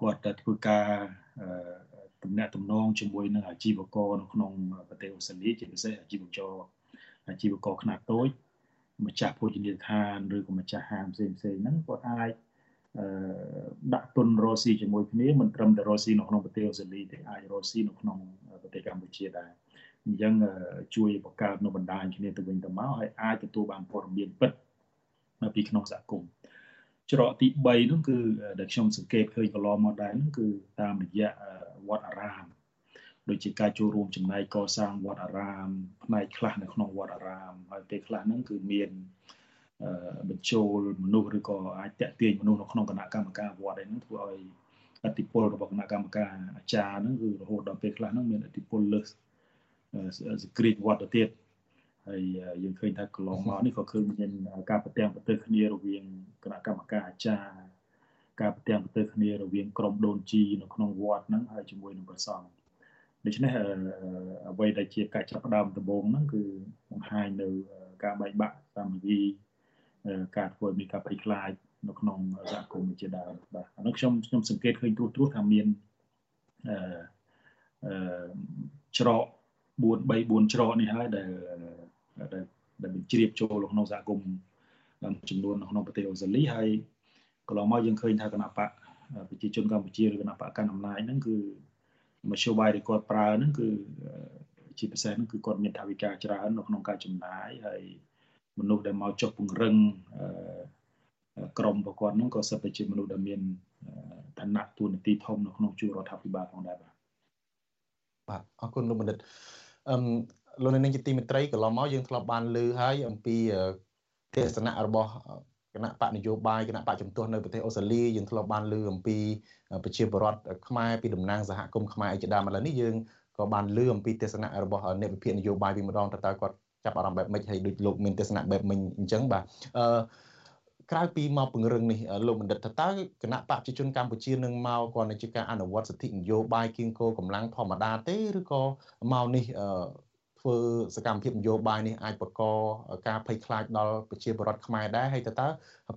[0.00, 0.86] គាត់ធ្វើការ
[2.22, 4.52] ទំនាក់ទំនងជាមួយនឹងអាជីវករនៅក្នុង
[4.88, 6.52] ប្រទេសអូស្ត្រាលីជាពិសេសអាជីវករ
[7.28, 8.28] អាជីវករខ្នាតតូច
[9.06, 12.32] ម្ចាស់ភោជនីយដ្ឋានឬក៏ម្ចាស់ហាងផ្សេងផ្សេងហ្នឹងគាត់អាច
[12.98, 13.06] អឺ
[13.94, 18.18] ដាក់ទុនរស់ស៊ីជាមួយគ្នាមិនត្រឹមតែរស់ស៊ីនៅក្នុងប្រទេសអូស្ត្រាលីទេអាចរស់ស៊ីនៅក្នុង
[18.62, 19.50] ប្រទេសកម្ពុជាដែរ
[20.06, 20.34] អញ្ចឹង
[20.96, 24.52] ជួយបង្កើតនៅបណ្ដាញគ្នាទៅវិញទៅមកហើយអាចទទួលបានព័ត៌មានពិត
[25.54, 26.28] ពីក្នុងសហគមន៍
[27.12, 28.16] ច្រកទី3នោះគឺ
[28.58, 30.46] ដែលខ្ញុំសង្កេតឃើញកន្លងមកដែរនោះគឺ
[30.80, 31.30] តាមរយៈ
[31.88, 32.44] វត្តអារាម
[33.28, 35.68] ដូចជាការចូលរួមចំណែកកសាងវត្តអារាម
[36.04, 38.90] ផ្នែកខ្លះនៅក្នុងវត្តអារាមហើយពេលខ្លះហ្នឹងគឺមាន
[40.30, 44.40] បញ្ចូលមនុស្សឬក៏អាចតាក់ទាញមនុស្សនៅក្នុងគណៈកម្មការវត្តហ្នឹងធ្វើឲ្យ
[45.04, 49.06] អតិពលរបស់គណៈកម្មការអាចារ្យហ្នឹងគឺរហូតដល់ពេលខ្លះហ្នឹងមានអតិពលលើស
[50.42, 51.28] សក្រិតវត្តទៅទៀត
[52.08, 52.22] ហើយ
[52.62, 54.30] យើងឃើញថាកន្លងមកនេះក៏ឃើញមាន
[54.70, 56.04] ការប្រទាំងប្រទើគ្នារវាង
[56.44, 57.64] គណៈកម្មការអាចារ្យ
[58.40, 62.48] ការប្រទាំងប្រទើគ្នារវាងក្រុមដូនជីនៅក្នុងវត្តហ្នឹងហើយជាមួយនឹងព្រះសង្ឃ
[63.26, 63.52] ដូច្នេះ
[64.50, 66.42] អ្វីដែលជាការចាប់ផ្ដើមដំបូងហ្នឹងគឺ
[66.90, 67.48] បង្ហាញនៅ
[68.04, 69.20] ការបែកបាក់សាមគ្គី
[70.36, 71.50] ការធ្វើមានការភ័យខ្លាច
[71.88, 72.18] នៅក្នុង
[72.52, 75.66] សហគមន៍ជាដើមបាទអានោះខ្ញុំខ្ញុំសង្កេតឃើញត្រួសត្រាសថាមាន
[76.68, 76.76] អឺ
[77.84, 78.26] អឺ
[78.98, 81.30] ច្រក4 3 4ច្រកនេះហើយដែល
[82.20, 82.44] ដែលដែល
[82.82, 84.28] បញ្ជ្រាបចូលក្នុងសហគមន៍
[85.30, 86.68] ចំនួននៅក្នុងប្រទេសអូស្ត្រាលីហើយ
[87.48, 88.70] កន្លងមកយើងឃើញថាគណៈបក
[89.28, 91.36] ប្រជាជនកម្ពុជាឬគណៈបកកណ្ដាលអំណាចហ្នឹងគឺ
[92.30, 93.68] មធ្យោបាយដែលគាត់ប្រើហ្នឹងគឺ
[94.78, 97.82] ជាពិសេសហ្នឹងគឺគាត់មានថាវិការច្រើននៅក្នុងការចំណាយហើយ
[98.58, 99.76] មនុស្សដែលមកចុះពង្រឹង
[101.58, 103.40] ក្រមរបស់គាត់ហ្នឹងក៏សិតតែជាមនុស្សដែលមាន
[104.38, 106.92] ឋានៈទួនាទីធំនៅក្នុងជួររដ្ឋាភិបាលផងដែរបាទ
[108.28, 109.18] បាទអរគុណលោកបណ្ឌិត
[109.90, 110.02] អឹម
[110.62, 113.36] លោកនាងជាទីមេត្រីកន្លងមកយើងធ្លាប់បានលើហើយអំពី
[114.34, 115.10] ទេសនៈរបស់
[115.74, 119.16] គណៈបកនយោបាយគណៈបកជំទាស់នៅប្រទេសអូស្ត្រាលីយើងធ្លាប់បានលើអំពី
[119.84, 122.94] ប្រជាពលរដ្ឋខ្មែរពីតំណាងសហគមន៍ខ្មែរអីជាដើមឥឡូវនេះយើង
[123.38, 126.54] ក៏បានលើអំពីទេសនៈរបស់អ្នកវិភាគនយោបាយពីម្ដងតើតើគាត់
[126.84, 129.42] ចាប់អារម្មណ៍បែបម៉េចហើយដូចលោកមានទេសនៈបែបមិញអញ្ចឹងបាទ
[129.78, 130.00] អឺ
[130.92, 132.88] ក្រៅពីមកពង្រឹងនេះលោកបណ្ឌិតថាតើ
[133.22, 138.62] គណៈបព្វជិជនកម្ពុជានឹងមកគាត់នឹងជាការអនុវត្តសិទ្ធិនយោបាយគៀងគោកម្លាំងធម្មតាទេឬក៏
[139.12, 139.44] មកនេះ
[140.44, 140.58] ធ្វើ
[140.96, 142.42] សកម្មភាពនយោបាយនេះអាចបង្ក
[143.08, 145.46] ការភ័យខ្លាចដល់ប្រជាពលរដ្ឋខ្មែរដែរហើយតើតើ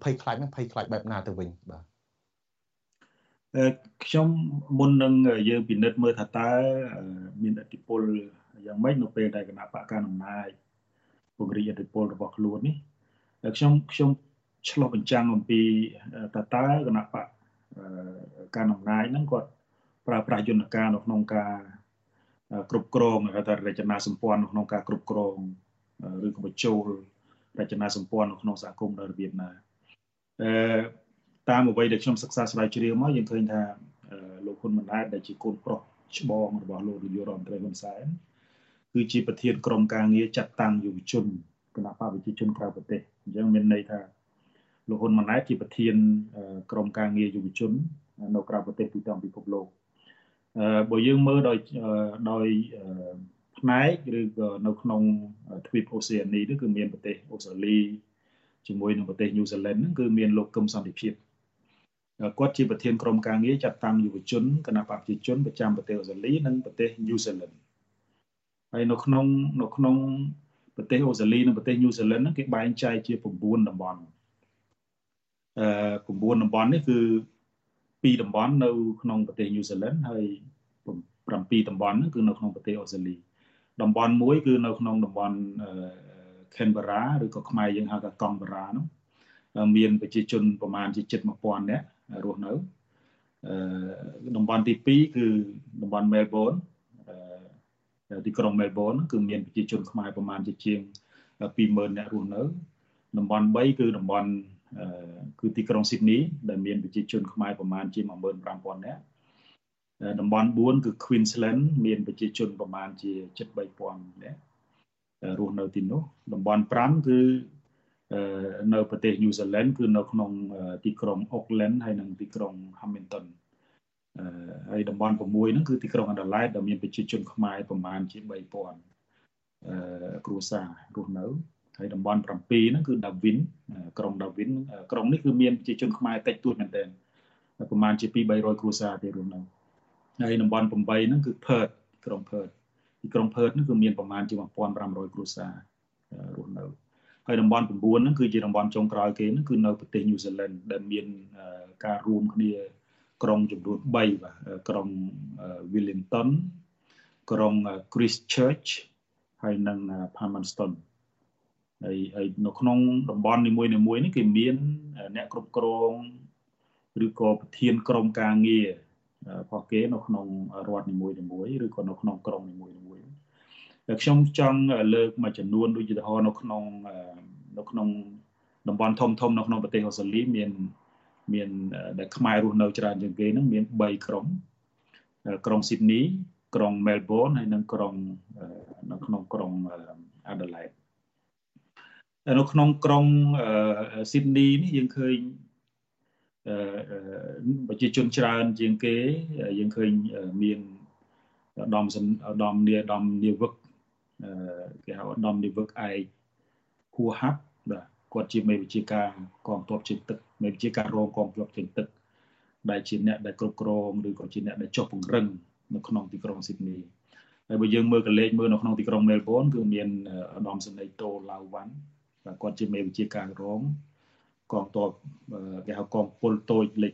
[0.03, 1.83] ភ័យខ្លាចនឹងភ័យខ្លាចបែបណាទៅវិញបាទ
[4.05, 4.27] ខ្ញុំ
[4.79, 5.13] មុននឹង
[5.49, 6.49] យើងពិនិត្យមើលថាតើ
[7.41, 8.01] មានឥទ្ធិពល
[8.65, 10.49] យ៉ាងម៉េចនៅពេលដែលគណៈបកកណ្ដាលអំណាច
[11.37, 12.75] ពង្រីកឥទ្ធិពលរបស់ខ្លួននេះ
[13.57, 14.09] ខ្ញុំខ្ញុំ
[14.69, 15.61] ឆ្លោះបញ្ចាំងអំពី
[16.35, 17.27] តើតើគណៈបក
[18.55, 19.49] ការអំណាចហ្នឹងគាត់
[20.07, 21.53] ប្រើប្រាស់យន្តការនៅក្នុងការ
[22.69, 25.35] គ្រប់គ្រងហៅថារចនាសម្ព័ន្ធនៅក្នុងការគ្រប់គ្រង
[26.27, 26.77] ឬក៏បញ្ចូល
[27.59, 29.49] រចនាសម្ព័ន្ធនៅក្នុងសហគមន៍នៅរបៀបណា
[30.41, 30.79] អឺ
[31.49, 33.61] តាមអ្វីដែលខ្ញុំសិក្សាស្រាវជ្រាវមកយើងឃើញថា
[34.45, 35.79] លោកហ៊ុនម៉ាណែតដែលជាកូនប្រុស
[36.17, 38.05] ច្បងរបស់លោកនាយករដ្ឋមន្ត្រីហ៊ុនសែន
[38.93, 41.25] គឺជាប្រធានក្រុមការងារចាត់តាំងយុវជន
[41.75, 43.99] គណៈបព្វជិជនក្រៅប្រទេសអញ្ចឹងមានន័យថា
[44.89, 45.95] លោកហ៊ុនម៉ាណែតជាប្រធាន
[46.71, 47.71] ក្រុមការងារយុវជន
[48.35, 49.67] នៅក្រៅប្រទេសទូទាំងពិភពលោក
[50.91, 51.58] បើយើងមើលដោយ
[52.32, 52.47] ដោយ
[53.58, 55.01] ផ្នែកឬក៏នៅក្នុង
[55.68, 57.78] ទ្វីបអូសេអានីនេះគឺមានប្រទេសអូស្ត្រាលី
[58.68, 61.14] ជាមួយនឹងប្រទេសញូហ្សេឡង់ហ្នឹងគឺមានលោកកឹមសន្តិភាព
[62.39, 67.55] គាត់ជាប្រធានក្រុមការងារចាត់តាំងយុវជនគណៈបព្វជិជនប្រចាំប្រទេសអូស្ត្រាលីនិងប្រទេសញូហ្សេឡង់
[68.74, 69.26] ហើយនៅក្នុង
[69.62, 69.95] នៅក្នុង
[70.76, 74.01] ប្រទេសអូស្ត្រាលីនិងប្រទេសញូហ្សេឡង់ហ្នឹងគេបែងចែកជា9តំបន់
[75.60, 75.68] អឺ
[76.08, 76.97] 9តំបន់នេះគឺ
[78.03, 78.69] 2តំបន់នៅ
[79.01, 80.25] ក្នុងប្រទេសញូហ្សេឡង់ហើយ
[80.97, 83.15] 7តំបន់ហ្នឹងគឺនៅក្នុងប្រទេសអូស្ត្រាលី
[83.81, 85.71] តំបន់មួយគឺនៅក្នុងតំបន់អឺ
[86.55, 88.85] Canberra ឬក៏ខ្មែរយើងហៅថាកង់បារ៉ានោះ
[89.75, 91.85] មានប្រជាជនប្រមាណជាជិត1000នាក់
[92.25, 92.51] រស់នៅ
[93.47, 95.25] អឺតំបន់ទី2គឺ
[95.81, 96.57] តំបន់ Melbourne
[98.25, 100.79] ទីក្រុង Melbourne គឺមានប្រជាជនខ្មែរប្រមាណជាជាង
[101.39, 102.41] 20000នាក់រស់នៅ
[103.17, 104.29] តំបន់3គឺតំបន់
[105.39, 109.01] គឺទីក្រុង Sydney ដែលមានប្រជាជនខ្មែរប្រមាណជា15000នាក់
[110.20, 114.39] តំបន់4គឺ Queensland មានប្រជាជនប្រមាណជា73000នាក់
[115.39, 116.01] រស់នៅទីនោះ
[116.34, 117.20] តំបន់5គឺ
[118.74, 120.32] នៅប្រទេស New Zealand គឺនៅក្នុង
[120.86, 123.26] ទីក្រុង Auckland ហើយនិងទីក្រុង Hamilton
[124.72, 128.20] ហើយតំបន់6ហ្នឹងគឺទីក្រុង Adelaide ដែលមានប្រជាជនខ្មែរប្រមាណជា
[129.22, 131.26] 3000គ្រួសាររស់នៅ
[131.78, 133.38] ហើយតំបន់7ហ្នឹងគឺ Darwin
[133.99, 134.51] ក្រុង Darwin
[134.91, 136.88] ក្រុងនេះគឺមានប្រជាជនខ្មែរតិចតួចមែនទែន
[137.71, 139.39] ប្រមាណជា2 300គ្រួសារទេរស់នៅ
[140.21, 141.73] ហើយតំបន់8ហ្នឹងគឺ Perth
[142.05, 142.53] ក្រុង Perth
[143.01, 144.36] ទីក្រុង Perth ហ្នឹងគឺមានប្រមាណជា
[144.75, 145.53] 1500គ្រួសារ
[146.38, 146.63] រស់នៅ
[147.28, 151.05] ហើយតំបន់9ហ្នឹងគឺជាតំបន់ចុងក្រោយគេហ្នឹងគឺនៅប្រទេស New Zealand ដែលមាន
[151.86, 152.51] ការរួមគ្នា
[153.23, 154.09] ក្រុងចំនួន3បាទ
[154.69, 154.88] ក្រុង
[155.73, 156.30] Wellington
[157.32, 157.53] ក្រុង
[157.93, 158.69] Christchurch
[159.43, 159.80] ហើយនិង
[160.17, 160.71] Palmerston
[161.86, 162.78] ហើយហើយនៅក្នុង
[163.09, 163.69] តំបន់នីមួយៗ
[164.03, 164.55] នេះគេមាន
[165.15, 165.91] អ្នកគ្រប់គ្រង
[167.05, 168.67] ឬក៏ប្រធានក្រុមការងារ
[169.39, 170.25] របស់គេនៅក្នុង
[170.67, 173.07] រដ្ឋនីមួយៗឬក៏នៅក្នុងក្រុងនីមួយៗ
[173.88, 174.59] តែខ្ញុំចង់
[174.95, 176.63] លើកមួយចំនួនដូចជាឧទាហរណ៍នៅក្នុង
[177.57, 177.88] នៅក្នុង
[178.67, 180.51] តំបន់ធំធំនៅក្នុងប្រទេសអូស្ត្រាលីមាន
[181.34, 181.49] មាន
[181.99, 184.25] ដែលខ្មែររស់នៅច្រើនជាងគេហ្នឹងមាន3ក្រុង
[185.45, 186.01] ក្រុងស៊ីដនី
[186.55, 187.93] ក្រុង Melbourne ហើយនិងក្រុង
[188.91, 189.51] នៅក្នុងក្រុង
[190.32, 190.76] Adelaide
[192.36, 193.05] នៅក្នុងក្រុង
[194.11, 195.17] Sydney នេះយើងឃើញ
[197.67, 198.95] ប្រជាជនច្រើនជាងគេ
[199.59, 199.91] យើងឃើញ
[200.41, 200.59] មាន
[201.61, 201.86] ឧត្តម
[202.30, 203.53] ឧត្តមនាឧត្តមនាវិក
[204.86, 205.99] គេហៅឧត្តមនាវិកឯក
[206.95, 209.09] ហួហាប់បាទគាត់ជាមេវិជាការ
[209.47, 211.88] កងទ័ពជើងទឹកមេវិជាការរងកងទ័ពជើងទឹក
[212.69, 215.25] ដែលជាអ្នកដែលគ្រប់គ្រងឬក៏ជាអ្នកដែលចុះពង្រឹង
[215.75, 216.78] នៅក្នុងទីក្រុងស៊ីដនី
[217.47, 219.88] ហើយបើយើងមើលកលេចមើលនៅក្នុងទីក្រុងមែលប៊នគឺមាន
[220.36, 221.96] ឧត្តមសេនីយ៍តូឡាវវ៉ាន់បាទ
[222.41, 223.61] គាត់ជាមេវិជាការរង
[224.51, 224.89] កងទ័ព
[225.65, 226.93] គេហៅកងពលតូចលេខ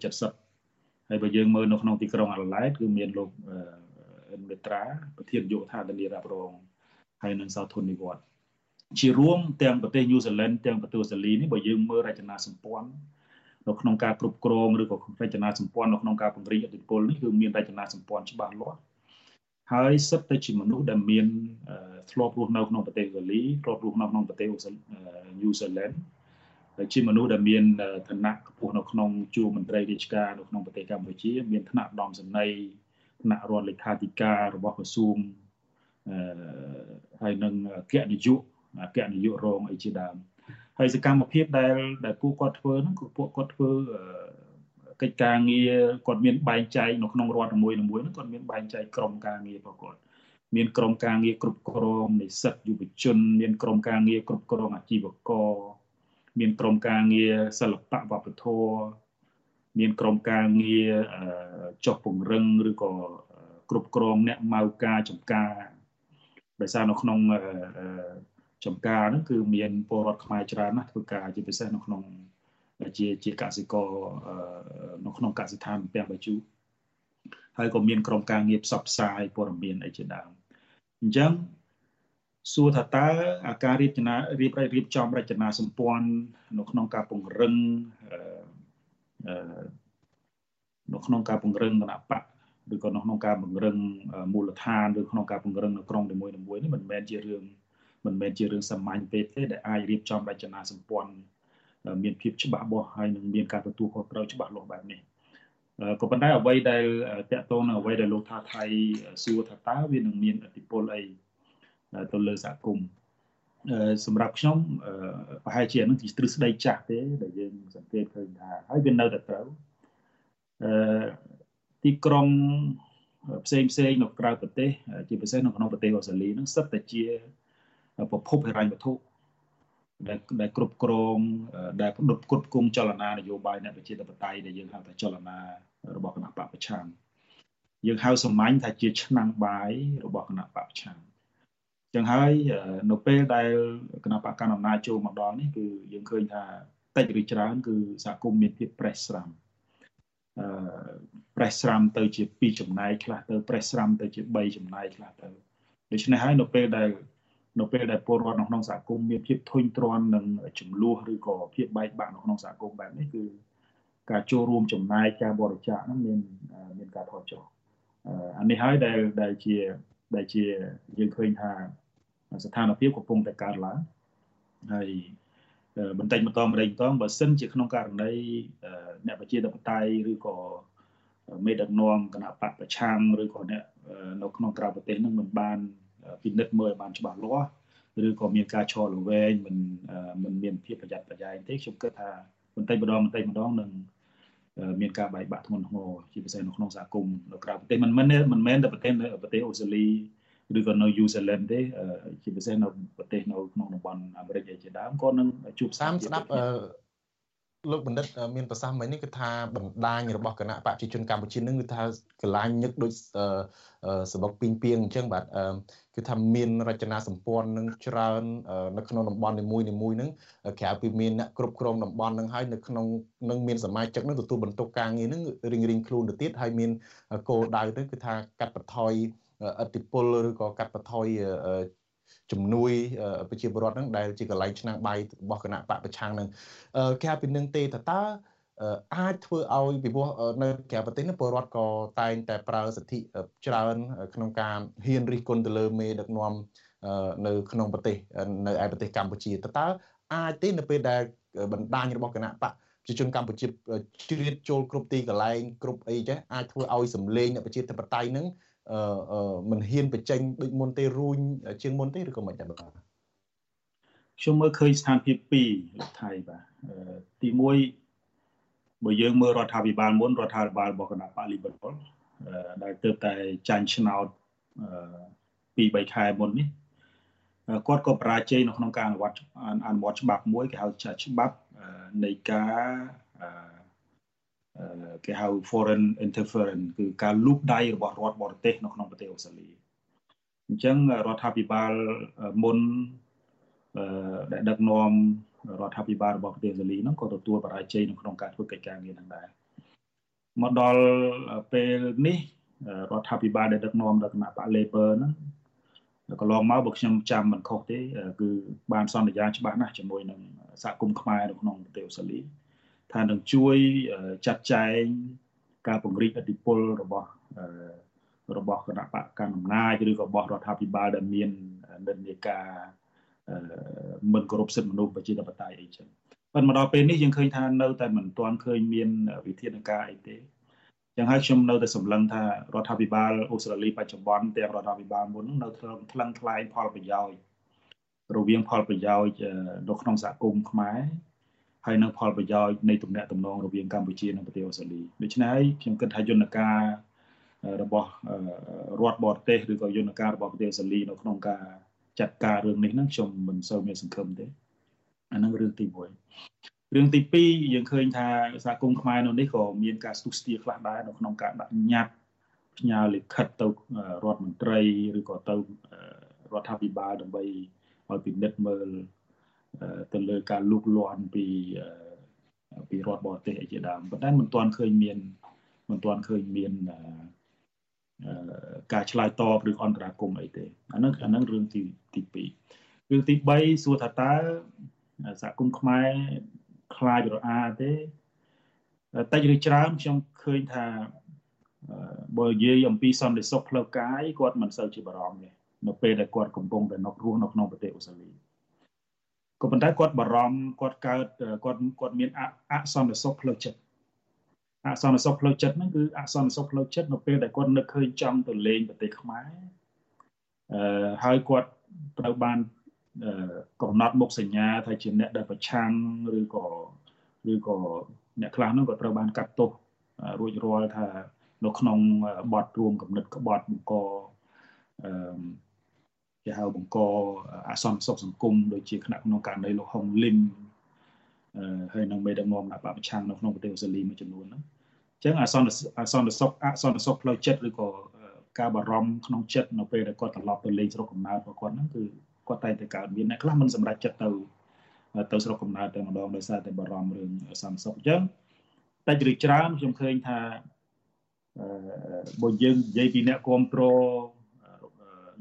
[0.56, 3.30] 70ហើយបើយើងមើលនៅក្នុងទីក្រុងអាឡែតគឺមានលោក
[4.32, 4.84] អិនមេត្រា
[5.16, 6.52] ប្រធានយោធាធានារ៉ាប់រង
[7.22, 8.22] ហើយនិងសោធននិវត្ត
[9.00, 12.90] ជារួមទាំងប្រទេសញូហ្សេឡង់ទាំងប្រទេសអូស្ត្រាលីនេះបើយើងមើលរចនាសម្ព័ន្ធ
[13.68, 18.78] នៅក្នុងការគ្រប់គ្រងឬក៏រចនាសម្ព័ន្ធនៅក្នុងការពង្រីកឥទ្ធិពលនេះគឺមានរចនាសម្ព័ន្ធច្បាស់លាស់
[19.72, 21.26] ហើយសិតតែជាមនុស្សដែលមាន
[22.12, 25.96] ធ្លាប់រស់នៅក្នុងប្រទេសអូស្ត្រាលីធ្លាប់រស់នៅក្នុងប្រទេសញូហ្សេឡង់
[26.78, 27.64] ហើយជាមនុស្សដែលមាន
[28.08, 32.48] ឋានៈខ្ពស់នៅក្នុងជួរមន្ត្រីរាជការនៅក្នុងប្រទេសកម្ពុជា មានឋានៈដំសនី
[33.22, 35.18] ឋានៈរដ្ឋលេខាធិការរបស់ក្រសួង
[36.10, 36.18] អឺ
[37.22, 38.40] ហើយនឹងអគ្គនាយក
[38.84, 40.16] អគ្គនាយករងអីជាដើម
[40.80, 43.72] ហើយសកម្មភាពដែលដែលពួកគាត់ធ្វើហ្នឹងគឺពួកគាត់ធ្វើ
[45.04, 45.74] កិច្ចការងារ
[46.08, 50.00] គាត់មានបែងចែកនៅក្នុងរដ្ឋមួយមួយហ្នឹងគាត់មានបែងចែកក្រុមការងាររបស់គាត់
[50.56, 55.54] មានក្រុមការងារគ្រប់គ្រងនិស្សិតយុវជន មានក្រុមការងារគ្រប់គ្រងអាជីវករ
[56.40, 58.78] មានក្រុមការងារសិល្បៈវប្បធម៌
[59.80, 60.92] មានក្រុមការងារ
[61.86, 62.94] ចុះពង្រឹងឬក៏
[63.70, 65.54] គ្រប់គ្រងអ្នកម៉ៅការចំការ
[66.62, 67.20] ដោយសារនៅក្នុង
[68.66, 72.02] ចំការហ្នឹងគឺមានពលរដ្ឋខ្មែរច្រើនណាស់ធ្វើការជាពិសេសនៅក្នុង
[72.98, 73.92] ជាជាកសិករ
[75.06, 76.34] នៅក្នុងកសិដ្ឋានពាំងបាជូ
[77.58, 80.30] ហើយក៏មានក្រុមការងារផ្សព្វផ្សាយព័ត៌មានអីជាដើម
[81.02, 81.32] អញ្ចឹង
[82.54, 83.08] សួរថាតើ
[83.48, 84.10] អាការរៀបចំ
[84.42, 86.08] រៀបរៀបចំរចនាសម្ព័ន្ធ
[86.58, 87.56] នៅក្នុងការពង្រឹង
[90.94, 92.24] នៅក្នុងការពង្រឹងគណៈបក
[92.74, 93.78] ឬក៏នៅក្នុងការពង្រឹង
[94.34, 97.44] មូលដ្ឋានឬក្នុងការពង្រឹងនៅក្រុងនីមួយៗនេះមិនមែនជារឿង
[98.06, 101.12] មិនមែនជារឿងសាមញ្ញពេកទេដែលអាចរៀបចំរចនាសម្ព័ន្ធ
[102.04, 105.00] មានភាពច្បាស់លាស់ហើយនឹងមានការទទួលខុសត្រូវច្បាស់លាស់បែបនេះ
[106.02, 106.84] ក៏ប៉ុន្តែអ្វីដែល
[107.32, 108.64] តកតងនឹងអ្វីដែលលោកថាថៃ
[109.24, 111.04] សួរថាតើវានឹងមានឥទ្ធិពលអី
[112.14, 112.88] ទៅលើសហគមន៍
[114.06, 114.58] សម្រាប់ខ្ញុំ
[115.46, 119.48] ប្រហែលជានឹងជាទ្រឹស្ដីចាស់ទេដែលយើងសង្កេតឃើញថាហើយវានៅតែត្រូវ
[120.64, 121.06] អឺ
[121.84, 122.28] ទីក្រុង
[123.46, 124.70] ផ្សេងផ្សេងនៅក្រៅប្រទេស
[125.10, 127.04] ជាពិសេសនៅក្នុងប្រទេសអូស្ត្រាលីនឹងសិតតែជា
[128.12, 128.92] ប្រភពហិរញ្ញវត្ថុ
[130.10, 131.20] ដែលដែលគ្រប់គ្រង
[131.82, 135.38] ដែលផ្ដុតគុតគុំចលនានយោបាយអ្នកប្រជាធិបតេយ្យដែលយើងហៅថាចលនា
[135.96, 136.86] របស់គណៈបកប្រឆាំង
[137.88, 139.72] យើងហៅសាមញ្ញថាជាឆ្នាំងបាយ
[140.06, 140.98] របស់គណៈបកប្រឆាំង
[141.96, 142.32] ចឹងហើយ
[142.92, 143.52] នៅពេលដែល
[144.06, 146.44] គណៈបកកណ្ដាលអំណាចចូលមកដល់នេះគឺយើងឃើញថា
[146.98, 147.76] តិចឬច្រើនគឺ
[148.06, 149.28] សហគមន៍មានភាពប្រេះស្រាំ
[150.40, 150.48] អឺ
[151.38, 155.30] ប្រេះស្រាំទៅជា2ចំណែកខ្លះទៅប្រេះស្រាំទៅជា3ចំណែកខ្លះទៅ
[155.92, 156.90] ដូច្នេះហើយនៅពេលដែល
[157.60, 160.26] នៅពេលដែលពលរដ្ឋនៅក្នុងសហគមន៍មានភាពធុញទ្រាន់នឹង
[160.60, 163.24] ចំនួនឬក៏ភាពបែកបាក់នៅក្នុងសហគមន៍បែបនេះគឺ
[164.12, 166.20] ការចូលរួមចំណាយការបរិច្ចាគហ្នឹងមាន
[166.80, 167.42] មានការថយចុះ
[168.40, 169.56] អានេះហើយដែលដែលជា
[170.16, 170.44] ដែលជា
[171.00, 171.52] យើងឃើញថា
[172.44, 173.80] ស្ថានភាពកំពុងតែកើតឡើង
[174.74, 174.90] ហើយ
[176.00, 178.12] បន្តិចម្ដងម្ដងម្ដងបើសិនជាក្នុងករណី
[179.08, 180.36] អ្នកប្រជាធិបតេយ្យឬក៏
[181.46, 183.64] មេដឹកនាំគណៈបកប្រឆាំងឬក៏អ្នក
[184.22, 185.60] នៅក្នុងក្រៅប្រទេសនឹងមិនបាន
[186.24, 187.50] ពិនិត្យមើលឲ្យបានច្បាស់លាស់
[188.08, 189.56] ឬក៏មានការឈរល្វែងមិន
[190.24, 192.12] មិនមានភាពប្រយ័ត្នប្រយែងទេខ្ញុំគិតថា
[192.56, 193.70] បន្តិចម្ដងបន្តិចម្ដងនឹង
[194.82, 198.92] មានការបែកបាក់ធ្ងន់ធ្ងរជាពិសេសនៅក្នុងសហគមន៍នៅក្រៅប្រទេសមិនមែនមិនមែនតែប្រទេស
[199.22, 199.86] ប្រទេសអូស្ត្រាលី
[200.60, 201.60] ឬក៏នៅ New Zealand ទេ
[202.24, 205.28] ជាពិសេសនៅប្រទេសនៅក្នុងតំបន់អាមេរិកឯជាដើមក៏នឹង
[205.60, 206.28] ជួបសាមស្ដាប់
[207.72, 211.82] លោកបណ្ឌិតមានប្រសាសន៍មិញនេះគឺថាបណ្ដាញរបស់គណៈបព្វជិជនកម្ពុជានឹងគឺថា
[212.22, 212.92] កលាញញឹកដូច
[214.14, 215.24] សបុកពីងពីងអញ្ចឹងបាទ
[215.96, 218.24] គឺថាមានរចនាសម្ព័ន្ធនឹងច្រើន
[218.78, 220.10] នៅក្នុងតំបន់នីមួយនីមួយនឹង
[220.60, 222.86] ក្រៅពីមានអ្នកគ្រប់គ្រងតំបន់នឹងហើយនៅក្នុង
[223.30, 226.70] នឹងមានសមាជិកនឹងទទួលបន្ទុកការងារនឹងរៀងរៀងខ្លួនទៅទៀតហើយមាន
[227.30, 228.94] គោលដៅទៅគឺថាកាត់បន្ថយ
[229.60, 231.06] អតិពលឬក៏កាត់បន្ថយ
[232.32, 232.72] ជំនួយ
[233.30, 236.28] ប្រជាពលរដ្ឋហ្នឹងដែលជាកន្លែងឆ្នាំងបាយរបស់គណៈបកប្រឆាំងហ្នឹង
[237.02, 238.02] គេហៅពីនឹងទេតើតើ
[238.96, 240.08] អាចធ្វើឲ្យពីព្រោះ
[240.44, 241.66] នៅក្រៅប្រទេសនេះពលរដ្ឋក៏
[242.02, 243.00] តែងតែប្រើសិទ្ធិ
[243.46, 243.76] ច្រើន
[244.16, 246.34] ក្នុងការហ៊ានរិះគន់ទៅលើមេដឹកនាំ
[247.28, 247.98] នៅក្នុងប្រទេស
[248.48, 249.68] នៅឯប្រទេសកម្ពុជាតើតើ
[250.14, 251.02] អាចទេនៅពេលដែល
[251.54, 252.54] បណ្ដាញរបស់គណៈបក
[252.84, 253.48] ប្រជាជនកម្ពុជា
[254.10, 258.26] ជ្រៀតចូលគ្រប់ទីកន្លែងគ្រប់អីចេះអាចធ្វើឲ្យសម្លេងអ្នកប្រជាធិបតេយ្យនឹង
[258.72, 261.18] អឺមិនហ៊ានបញ្ចេញដូចមុនទេរួញ
[261.62, 265.50] ជាងមុនទេឬក៏មិនដែរបាទខ្ញុំមើលឃើញស្ថានភាពពីរ
[265.80, 266.44] លោកថៃបាទ
[267.22, 267.30] ទី
[268.08, 271.76] 1បើយើងមើលរដ្ឋាភិបាលមុនរដ្ឋាភិបាលរបស់គណៈបក Liberal
[272.64, 273.14] ដែលទើបតែ
[273.50, 274.06] ចាញ់ឆ្នោត
[275.56, 276.48] ពី3ខែមុននេះ
[277.68, 279.18] គាត់ក៏បរាជ័យនៅក្នុងការអនុវត្ត
[279.68, 280.68] អនុវត្តច្បាប់មួយគេហៅ
[281.04, 281.36] ច្បាប់
[282.04, 282.62] នៃការ
[285.06, 289.48] គេហៅ foreign interference គឺការលូកដៃរបស់រដ្ឋបរទេសនៅក្នុងប្រទេសអូស្ត្រាលី
[290.48, 290.78] អញ្ចឹង
[291.08, 291.72] រដ្ឋាភិបាល
[292.44, 292.58] មុន
[294.32, 294.92] ដែលដឹកនាំ
[295.62, 299.28] រដ្ឋាភិបាលរបស់ប្រទេសអូស្ត្រាលីហ្នឹងក៏ទទួលបរាជ័យនៅក្នុងការធ្វើកិច្ចការងារហ្នឹងដែរ
[300.42, 300.84] មកដល់
[301.54, 302.18] ពេលនេះ
[302.92, 305.14] រដ្ឋាភិបាលដែលដឹកនាំដោយគណៈបក Labor ហ្នឹង
[306.22, 307.80] កន្លងមកបើខ្ញុំចាំមិនខុសទេ
[308.22, 308.30] គឺ
[308.74, 310.20] បានសន្យាច្បាស់ណាស់ជាមួយនឹង
[310.64, 312.20] សហគមន៍ខ្មែរនៅក្នុងប្រទេសអូស្ត្រាលី
[312.94, 313.58] ថានឹងជួយ
[314.26, 314.84] ចាត់ចែង
[315.68, 317.10] ការពង្រីកអធិបុលរបស់
[318.38, 321.30] របស់គណៈបកកណ្ដាលអំណាចឬក៏របស់រដ្ឋាភិបាលដែលមាន
[321.88, 322.48] និន្នាការ
[324.14, 325.88] មិនគោរពសិទ្ធិមនុស្សប្រជាធិបតេយ្យអីចឹង
[326.34, 328.90] ប៉ុន្តែមកដល់ពេលនេះយើងឃើញថានៅតែមិនទាន់ឃើញមាន
[329.28, 330.18] វិធានការអីទេ
[330.98, 332.30] ចឹងហើយខ្ញុំនៅតែសម្លឹងថារ
[332.62, 337.18] ដ្ឋាភិបាលអូស្ត្រាលីបច្ចុប្បន្នទាំងរដ្ឋាភិបាលមុននៅថ្លឹងថ្លឹងថ្លែងផលប្រយោជន៍
[338.16, 339.18] រវាងផលប្រយោជន៍
[339.70, 340.80] នៅក្នុងសហគមន៍ខ្មែរ
[341.66, 346.60] ហើយនៅផលប្រយោជន៍នៃទំនាក់ទំនងរវាងកម្ពុជានិងប្រទេសអូស្ត្រាលីដូច្នេះហើយខ្ញុំគិតថាយន្តការ
[347.62, 347.90] របស់
[348.82, 351.44] រដ្ឋបរទេសឬក៏យន្តការរបស់ប្រទេសអូស្ត្រាលីនៅក្នុងការ
[352.00, 354.26] ចាត់ការរឿងនេះហ្នឹងខ្ញុំមិនសូវមានសង្ឃឹមទេ
[355.12, 358.08] អាហ្នឹងរឿងទី1រឿងទី2យើងឃើញថា
[358.46, 361.94] សហគមន៍ខ្មែរនៅនេះក៏មានការស្ទុះស្ទាខ្លះដែរនៅក្នុងការដាក់ញត្តិ
[362.58, 363.48] ផ្ញើលិខិតទៅ
[364.04, 364.60] រដ្ឋមន្ត្រី
[365.00, 365.36] ឬក៏ទៅ
[366.34, 367.24] រដ្ឋាភិបាលដើម្បី
[367.90, 368.68] ឲ្យពិនិត្យមើល
[369.94, 371.26] ទៅលើការលូកលាន់ពី
[372.70, 374.98] ពីរដ្ឋបរទេសអីជាដើមប៉ុន្តែមិនទាន់ឃើញមាន
[375.70, 376.54] មិនទាន់ឃើញមាន
[378.74, 382.02] ការឆ្លើយតបឬអន្តរាគមអីទេអានឹងអានឹងរឿងទីទី
[382.52, 384.14] 2រឿងទី3សួរថាតើ
[385.22, 385.90] សហគមន៍ខ្មែរ
[386.78, 387.72] ខ្លាចរអាទេ
[389.14, 390.66] តិចឬច្រើនខ្ញុំឃើញថា
[392.18, 395.30] បើនិយាយអំពីសន្តិសុខផ្លូវកាយគាត់មិនសូវជាបារម្ភទេ
[395.68, 398.10] នៅពេលដែលគាត់កំពុងតែនៅរស់នៅក្នុងប្រទេសអូស្ត្រាលី
[399.44, 401.08] ក៏ប៉ុន្តែគាត់បារម្ភគាត់កើត
[401.44, 402.10] គាត់គាត់មាន
[402.52, 403.58] អសន្តិសុខផ្លូវចិត្ត
[404.68, 409.32] អសន្តិសុខផ្លូវចិត្តហ្នឹងគឺអសន្តិសុខផ្លូវចិត្តនៅពេលដែលគាត់នឹកឃើញចង់ទៅលេងប្រទេសខ្មែរ
[410.54, 411.50] អឺហើយគាត់
[412.00, 412.38] ត្រូវបាន
[413.62, 415.72] កំណត់មុខសញ្ញាថាជាអ្នកដែលប្រឆាំង
[416.20, 416.46] ឬក៏
[417.34, 417.58] ឬក៏
[418.22, 419.50] អ្នកខ្លះហ្នឹងក៏ត្រូវបានកាត់ទោស
[420.20, 420.88] រួចរាល់ថា
[421.46, 421.80] នៅក្នុង
[422.34, 423.74] បទរួមកំណត់ក្បត់បង្ក
[424.84, 424.92] អឺ
[426.26, 426.78] គេហៅបង្ក
[427.50, 430.18] អសន្តិសុខសង្គមដូចជាគណៈក្នុងករណីលោកហុងលីម
[431.74, 434.42] ហើយនឹងមេដឹកនាំអ្នកបពប្រឆាំងនៅក្នុងប្រទេសអូស្ត្រាលីមួយចំនួនហ្នឹង
[434.96, 437.68] អញ្ចឹងអសន្តិអសន្តិសុខអសន្តិសុខផ្លូវចិត្តឬក៏
[438.40, 441.84] ការបារម្ភក្នុងចិត្តនៅពេលដែលគាត់ត្រឡប់ទៅលេងស្រុកកំណើតរបស់គាត់ហ្នឹងគឺ
[442.28, 444.10] គាត់តែតែកើតមានអ្នកខ្លះមិនសម្រេចចិត្តទៅ
[445.12, 447.12] ទៅស្រុកកំណើតតែម្ដងដោយសារតែបារម្ភរឿង
[447.42, 448.02] សន្តិសុខអញ្ចឹង
[448.88, 450.20] តែជ្រិចច្រើនខ្ញុំឃើញថា
[451.40, 451.48] អឺ
[452.22, 454.13] បើយើងនិយាយពីអ្នកគ្រប់គ្រង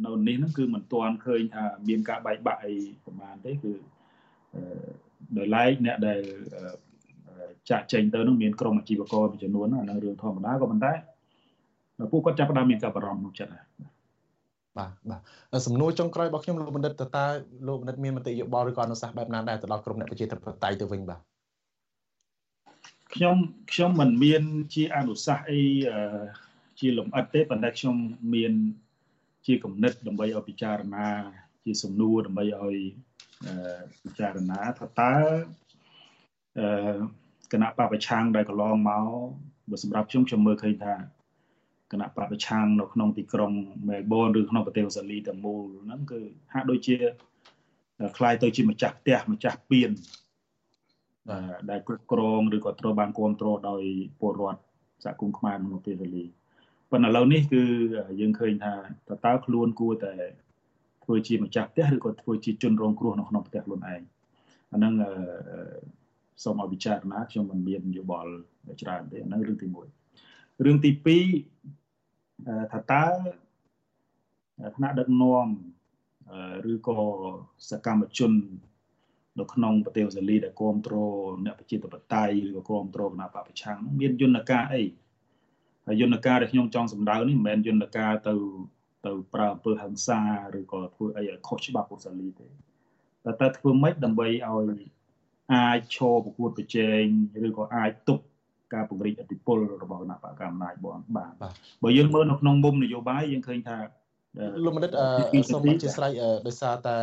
[0.06, 2.74] នៅនេះហ្នឹងគឺមិនទាន់ឃើញថាមានការបែកបាក់អី
[3.04, 3.72] ប្រហែលទេគឺ
[5.36, 6.20] ដោយឡែកអ្នកដែល
[7.70, 10.92] ចាក់ចេញទៅនឹងមានក្រុមអាជីវករមួយចំនួនអានឹងរឿងធម្មតាក៏ប៉ុន្តែ
[12.12, 13.64] ពួកគាត់ចាប់ផ្ដើមមានការបារម្ភក្នុងចិត្តហើយ
[14.78, 17.24] បាទបាទសំណួរចុងក្រោយរបស់ខ្ញុំលោកបណ្ឌិតតើតើ
[17.68, 21.20] លោកបណ្ឌិតមានមតិយោបល់ឬក៏អនុសាសន៍បែបណាដែរទៅដល់ក្រុមអ្នកប្រជាធិបតេយ្យទៅវិញបាទ
[23.14, 23.36] ខ្ញុំ
[23.72, 24.42] ខ្ញុំមិនមាន
[24.74, 25.62] ជាអនុសាសន៍អី
[26.80, 27.96] ជាលំអិតទេប៉ុន្តែខ្ញុំ
[28.34, 28.52] មាន
[29.45, 31.07] ជាគំនិតដើម្បីឲ្យពិចារណា
[31.65, 32.77] ជាសំណួរដើម្បីឲ្យ
[34.03, 35.13] ពិចារណាថាតើ
[36.59, 36.97] អឺ
[37.53, 39.07] គណៈបពប្រឆាំងដែលកន្លងមក
[39.69, 40.95] បើសម្រាប់ខ្ញុំខ្ញុំមើលឃើញថា
[41.91, 43.51] គណៈបពប្រឆាំងនៅក្នុងទីក្រុង
[43.89, 46.19] មែលប៊នឬក្នុងប្រទេសអូស្ត្រាលីទាំងមូលហ្នឹងគឺ
[46.53, 46.95] ហាក់ដូចជា
[48.17, 49.91] คล้ายទៅជាម្ចាស់ផ្ទះម្ចាស់ពៀន
[51.69, 53.83] ដែលគ្រប់គ្រងឬក៏ត្រូវបានគ្រប់គ្រងដោយ
[54.19, 54.61] ពលរដ្ឋ
[55.03, 56.25] សហគមន៍ខ្មែរក្នុងប្រទេសអូស្ត្រាលី
[56.92, 57.62] ប៉ុន្តែឥឡូវនេះគឺ
[58.20, 58.74] យើងឃើញថា
[59.08, 60.14] តើតើខ្លួនគួរតែ
[61.04, 64.00] ធ្វើជាម្ចាស់ផ្ទះឬក៏ធ្វើជាជនរងគ្រោះនៅក្នុងផ្ទះខ្លួនឯង
[64.72, 64.94] អាហ្នឹង
[66.42, 68.32] សូមឲ្យពិចារណាខ្ញុំមិនមានយោបល់
[68.82, 69.66] ច្រើនទេអាហ្នឹងរឿងទី
[70.14, 70.90] 1រឿងទី
[71.96, 73.04] 2ថាតើ
[74.76, 75.46] ថ្នាក់ដឹកនាំ
[76.72, 76.98] ឬក៏
[77.70, 78.32] សកម្មជន
[79.38, 84.88] នៅក្នុងប្រទេសអូស្ត្រាលីដែលគ្រប់គ្រងអ្នកប្រជាធិបតេយ្យឬក៏គ្រប់គ្រងគណៈបពប្រឆាំងមានយន្តការអីហើ
[85.90, 88.34] យយន្តការដែលខ្ញុំចង់សម្ដៅនេះមិនមែនយន្តការទៅ
[89.06, 90.20] ទៅប្រើអំពើហិង្សា
[90.58, 94.80] ឬក៏ធ្វើអីឲ្យខុសច្បាប់អូស្ត្រាលីទេតែតែធ្វើម៉េចដើម្បីឲ្យ
[95.54, 97.04] អាចឈរប្រកួតប្រជែង
[97.46, 98.22] ឬក៏អាចទប់
[98.74, 101.32] ការពង្រីកឥទ្ធិពលរបស់គណៈបកកណ្ដាលអំណាចបងបាន
[101.82, 103.78] បើយើងមើលនៅក្នុងមុំនយោបាយយើងឃើញថា
[104.64, 104.90] លោកមនិត
[105.52, 106.12] សូមអធិស្ឋាន
[106.46, 106.98] ដោយសារតែ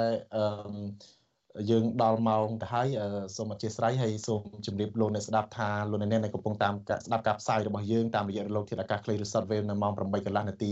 [1.69, 2.87] យើងដល់ម៉ោងទៅហើយ
[3.35, 6.73] សូមអធិស្ឋានហើយសូមជម្រាបលោកអ្នកស្ដាប់ថាលោកអ្នកនៅកំពុងតាម
[7.05, 10.69] ស្ដាប់ការផ្សាយរបស់យើងតាមរយៈរលកធាតុអាកាសខ្លីឬ Shortwave នៅម៉ោង8កន្លះនាទី